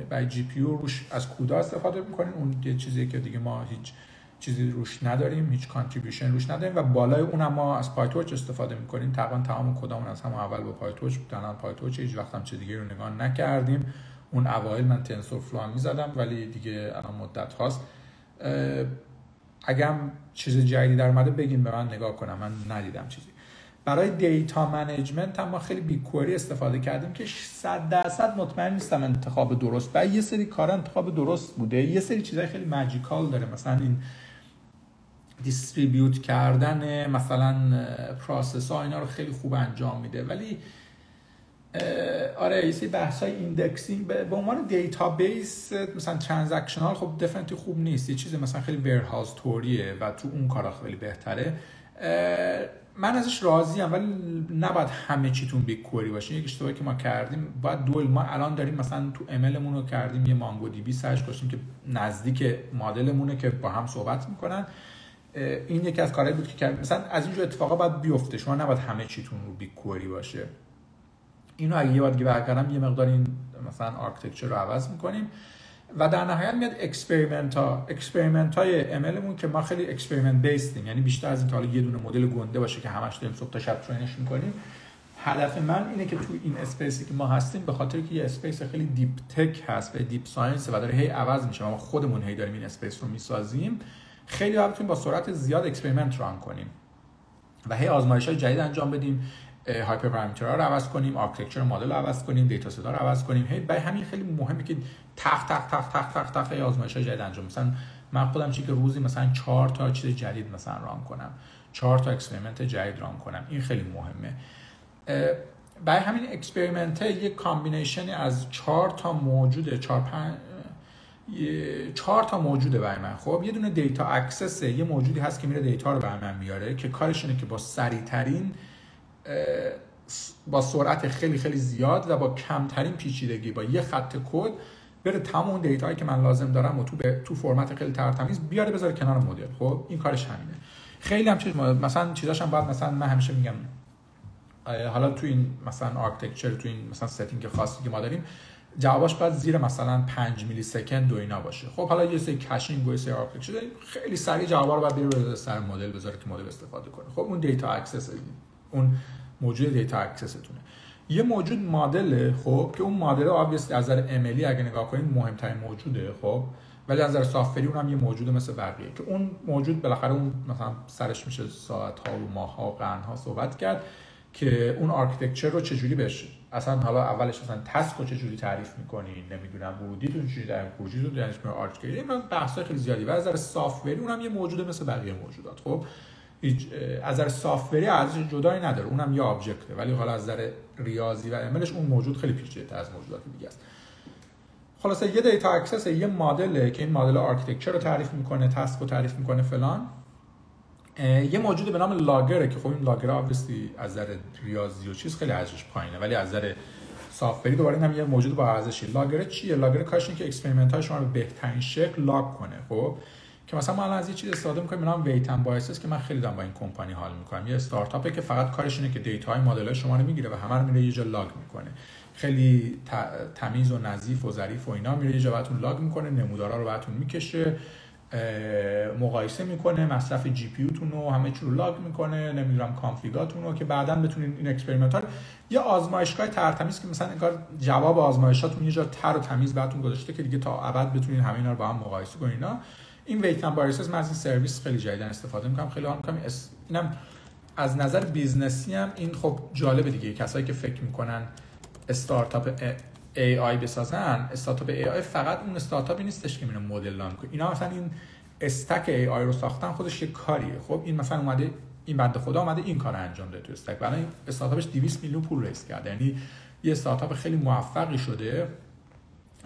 [0.09, 2.33] برای GPU روش از CUDA استفاده می‌کنین.
[2.33, 3.93] اون یه چیزی که دیگه ما هیچ
[4.39, 9.11] چیزی روش نداریم هیچ contribution روش نداریم و بالای اونم ما از PyTorch استفاده می‌کنیم
[9.11, 12.57] تقریبا تمام کدامون از همون اول با PyTorch بود الان PyTorch هیچ وقت هم چه
[12.57, 13.93] دیگه رو نگاه نکردیم.
[14.31, 17.81] اون اوایل من TensorFlow می‌زدم ولی دیگه الان مدت هاست.
[19.65, 22.37] اگه هم چیز جدیدی در اومده بگیم به من نگاه کنم.
[22.37, 23.27] من ندیدم چیزی.
[23.85, 29.59] برای data management هم ما خیلی BigQuery استفاده کردیم که 100 درصد مطمئن نیستم انتخاب
[29.59, 29.89] درست.
[29.93, 31.83] و یه سری کار انتخاب درست بوده.
[31.83, 33.45] یه سری چیزای خیلی magical داره.
[33.45, 33.97] مثلا این
[35.43, 37.85] distribute کردن مثلا
[38.27, 40.23] process ها اینا رو خیلی خوب انجام میده.
[40.23, 40.57] ولی
[42.37, 48.09] آره یه بحث های indexing به عنوان database مثلا transactional خب definitely خوب نیست.
[48.09, 51.53] یه چیز مثلا خیلی warehouse توریه و تو اون کارا خیلی بهتره.
[52.97, 54.05] من ازش راضیم ولی
[54.59, 56.33] نباید همه چیتون BigQuery باشه.
[56.33, 59.85] یک اشتباهی که ما کردیم باید دول ما الان داریم مثلا تو ML مون رو
[59.85, 64.65] کردیم یه MongoDB سرچ کنیم که نزدیک مدلمونه که با هم صحبت می‌کنن.
[65.67, 66.79] این یکی از کارهایی بود که کردیم.
[66.79, 68.37] مثلا از اینجور اتفاقا باید بیفته.
[68.37, 70.43] شما نباید همه چیتون رو BigQuery باشه.
[71.57, 73.27] اینو اگه یه بار دیگه برگردم یه مقدار این
[73.67, 75.27] مثلا architecture رو عوض می‌کنیم.
[75.97, 80.74] و در نهایت میاد experiment ها experiment های ML مون که ما خیلی experiment based
[80.74, 83.35] یم یعنی بیشتر از این که حالا یه دونه مدل گنده باشه که همش داریم
[83.35, 84.53] صبح تا شب train ش می‌کنیم.
[85.23, 88.25] هدف من اینه که تو این space ی که ما هستیم به خاطر که یه
[88.25, 91.65] space خیلی deep tech هست و deep science و داره هی عوض میشه.
[91.65, 93.79] ما خودمون هی داریم این space رو می‌سازیم.
[94.25, 96.69] خیلی بتونیم با سرعت زیاد experiment run کنیم
[97.69, 99.31] و هی آزمایش های جدید انجام بدیم.
[99.67, 103.47] hyperparameter ها رو عوض کنیم architecture مدل رو عوض کنیم data set رو عوض کنیم.
[103.49, 104.77] هی برای همین خیلی مهمه که
[105.15, 107.71] تخ تخ تخ تخ تخ تخ آزمایش جدید انجام مثلا
[108.11, 111.29] من خودم چی که روزی مثلا چهار تا چیز جدید مثلا run کنم.
[111.73, 113.45] چهار تا experiment جدید run کنم.
[113.49, 114.33] این خیلی مهمه.
[115.85, 119.77] برای همین experiment یک combination ی از چهار تا موجوده.
[119.77, 120.33] چهار پنج
[121.93, 123.15] چهار تا موجوده برای من.
[123.15, 126.75] خب یه دونه data access یه موجودی هست که میره data رو برای من میاره
[126.75, 128.53] که کارش اینه که با سریع ترین
[130.47, 134.51] با سرعت خیلی خیلی زیاد و با کمترین پیچیدگی با یه خط کد
[135.03, 137.91] بره تمام اون data یی که من لازم دارم و تو به تو فرمت خیلی
[137.91, 139.47] ترتمیز بیاره بذاره کنار مدل.
[139.59, 140.55] خب؟ این کارش همینه.
[140.99, 143.53] خیلی هم چیز مثلا چیزاش هم باید مثلا من همیشه میگم
[144.65, 148.23] حالا تو این مثلا architecture تو این مثلا setting خاصی که ما داریم
[148.77, 151.67] جوابش باید زیر مثلا 5 میلی سکند دو اینا باشه.
[151.75, 153.53] خب حالا یه سری caching و یه سری architecture
[153.87, 157.05] خیلی سریع جوابا رو باید بره سر مدل بذاره که مدل استفاده کنه.
[157.15, 158.09] خب اون data access
[158.75, 158.95] اون
[159.41, 160.59] موجود data access تونه
[161.09, 165.13] یه موجود مدل خب که اون مدل obviously از نظر ML ی اگه نگاه کنید
[165.13, 166.43] مهمترین موجوده خب
[166.89, 170.33] ولی از نظر software ی اونم یه موجود مثل بقیه که اون موجود بالاخره اون
[170.47, 173.83] مثلا سرش میشه ساعت ها و ماه ها و قرن ها صحبت کرد
[174.33, 179.23] که اون architecture رو چجوری بشه اصلا حالا اولش مثلا task رو چجوری تعریف می‌کنین
[179.31, 183.89] نمی‌دونم ورودیتون چجوری در ورودیتون یعنی architecture من بحث خیلی زیادی و از نظر software
[183.89, 185.85] ی اونم یه موجود مثل بقیه موجودات خب
[187.03, 188.87] از نظر software ی ارزش جدایی نداره.
[188.87, 192.75] اونم یه object ه ولی حالا از نظر ریاضی و عملش اون موجود خیلی پیچیده
[192.75, 193.59] از موجودات دیگه است.
[194.79, 198.85] خلاصه یه data access یه مدل که این مدل architecture رو تعریف می‌کنه task رو
[198.85, 199.81] تعریف می‌کنه فلان.
[201.31, 204.05] یه موجود به نام logger ه که خب این logger obviously از نظر
[204.43, 206.53] ریاضی و چیز خیلی ارزش پایینه ولی از نظر
[207.11, 208.87] software ی دوباره هم یه موجود با ارزشی.
[208.87, 212.97] logger چیه؟ logger کارش که experiment های شما رو بهترین شکل log کنه خب؟
[213.47, 215.99] که مثلا ما الان از یه چیز استفاده می‌کنیم به نام Weights & Biases که من
[215.99, 217.47] خیلی دارم با این کمپانی حال می‌کنم.
[217.47, 220.55] یه استارتاپه که فقط کارش اینه که data های مدل شما رو می‌گیره و همه
[220.55, 221.71] رو میره یه جا log می‌کنه.
[222.13, 222.79] خیلی
[223.35, 226.65] تمیز و نظیف و ظریف و اینا میره یه جا براتون log می‌کنه نمودارا رو
[226.65, 227.55] براتون می‌کشه
[228.99, 233.53] مقایسه می‌کنه مصرف GPU تون رو همه چی رو log می‌کنه نمی‌دونم config اتون رو
[233.53, 235.01] که بعدا بتونین این experiment ها
[235.49, 240.13] یه آزمایشگاه ترتمیز که مثلا انگار جواب آزمایشاتون یه جا تر و تمیز براتون گذاشته
[240.13, 242.59] که دیگه تا ابد بتونین همه اینا رو با هم مقایسه کنین اینا.
[243.05, 246.17] این Weights & Biases من از این سرویس خیلی جدیدن استفاده می‌کنم خیلی حال می‌کنم
[246.69, 246.97] اینم
[247.57, 250.13] از نظر business ی هم این خب جالبه دیگه.
[250.13, 251.21] کسایی که فکر می‌کنن
[251.89, 252.61] استارتاپ
[253.15, 257.29] AI بسازن استارتاپ AI فقط اون استارتاپی نیستش که میره مدل کنه.
[257.31, 257.91] اینا مثلا این
[258.41, 260.59] stack AI رو ساختن خودش یه کاریه.
[260.67, 261.51] خب این مثلا اومده
[261.85, 265.45] این بنده خدا اومده این کار انجام داده تو stack برای استارتاپش 200 میلیون پول
[265.45, 265.89] raise کرده.
[265.89, 266.17] یعنی
[266.63, 268.47] یه استارتاپ خیلی موفقی شده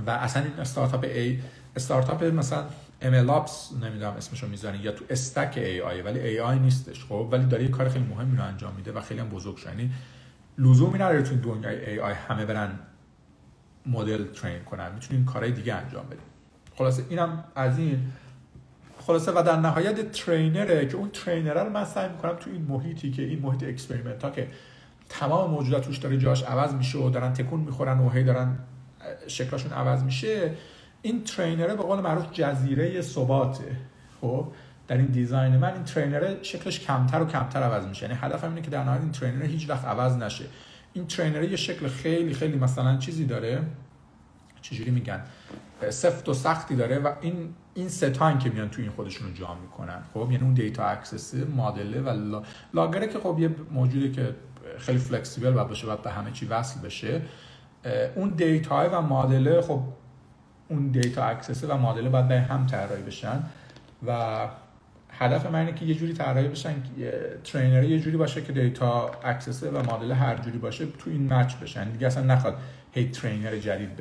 [0.07, 1.39] و اصلا این استارتاپ ای
[1.75, 2.65] استارتاپ مثلا
[3.01, 7.69] MLOps نمی‌دونم اسمشو می‌زنی یا تو stack AI ولی AI نیستش خب؟ ولی داره یه
[7.69, 9.69] کار خیلی مهمی رو انجام میده و خیلی هم بزرگ شده.
[9.69, 9.91] یعنی
[10.57, 12.79] لزومی نداره تو دنیای AI همه برن
[13.85, 14.91] مدل train کنن.
[14.93, 16.19] می‌تونین کارهای دیگه انجام بدین.
[16.75, 17.99] خلاصه اینم از این.
[18.99, 22.49] خلاصه و در نهایت trainer ه که اون trainer ه رو من سعی می‌کنم تو
[22.49, 24.47] این محیطی که این محیط experiment ها که
[25.09, 28.59] تمام موجودات توش داره جاش عوض میشه و دارن تکون می‌خورن و هی دارن
[29.27, 30.51] شکلشون عوض میشه
[31.01, 33.75] این trainer ه به قول معروف جزیره ثباته.
[34.21, 34.47] خب
[34.87, 38.05] در این design من این trainer ه شکلش کمتر و کمتر عوض میشه.
[38.05, 40.45] یعنی هدفم اینه که در نهایت این trainer ه هیچ وقت عوض نشه.
[40.93, 43.61] این trainer ه یه شکل خیلی خیلی مثلا چیزی داره.
[44.61, 45.21] چجوری میگن؟
[45.89, 49.33] سفت و سختی داره و این این سه تان که میان تو این خودشون رو
[49.33, 50.03] جا می‌کنن.
[50.13, 52.41] خب یعنی اون data access مدله و
[52.73, 54.35] logger ه که خب یه موجوده که
[54.77, 57.21] خیلی flexible و باشه باید به همه چی وصل بشه.
[58.15, 59.81] اون data و مدله خب
[60.69, 63.43] اون data access ه و مدل باید به هم طراحی بشن.
[64.07, 64.47] و
[65.09, 66.73] هدف من اینه که یه جوری طراحی بشن
[67.43, 71.33] trainer یه جوری باشه که data access ه و مدل هر جوری باشه تو این
[71.33, 71.91] match بشن.
[71.91, 72.57] دیگه اصلا نخواد
[72.91, 73.95] هی trainer جدید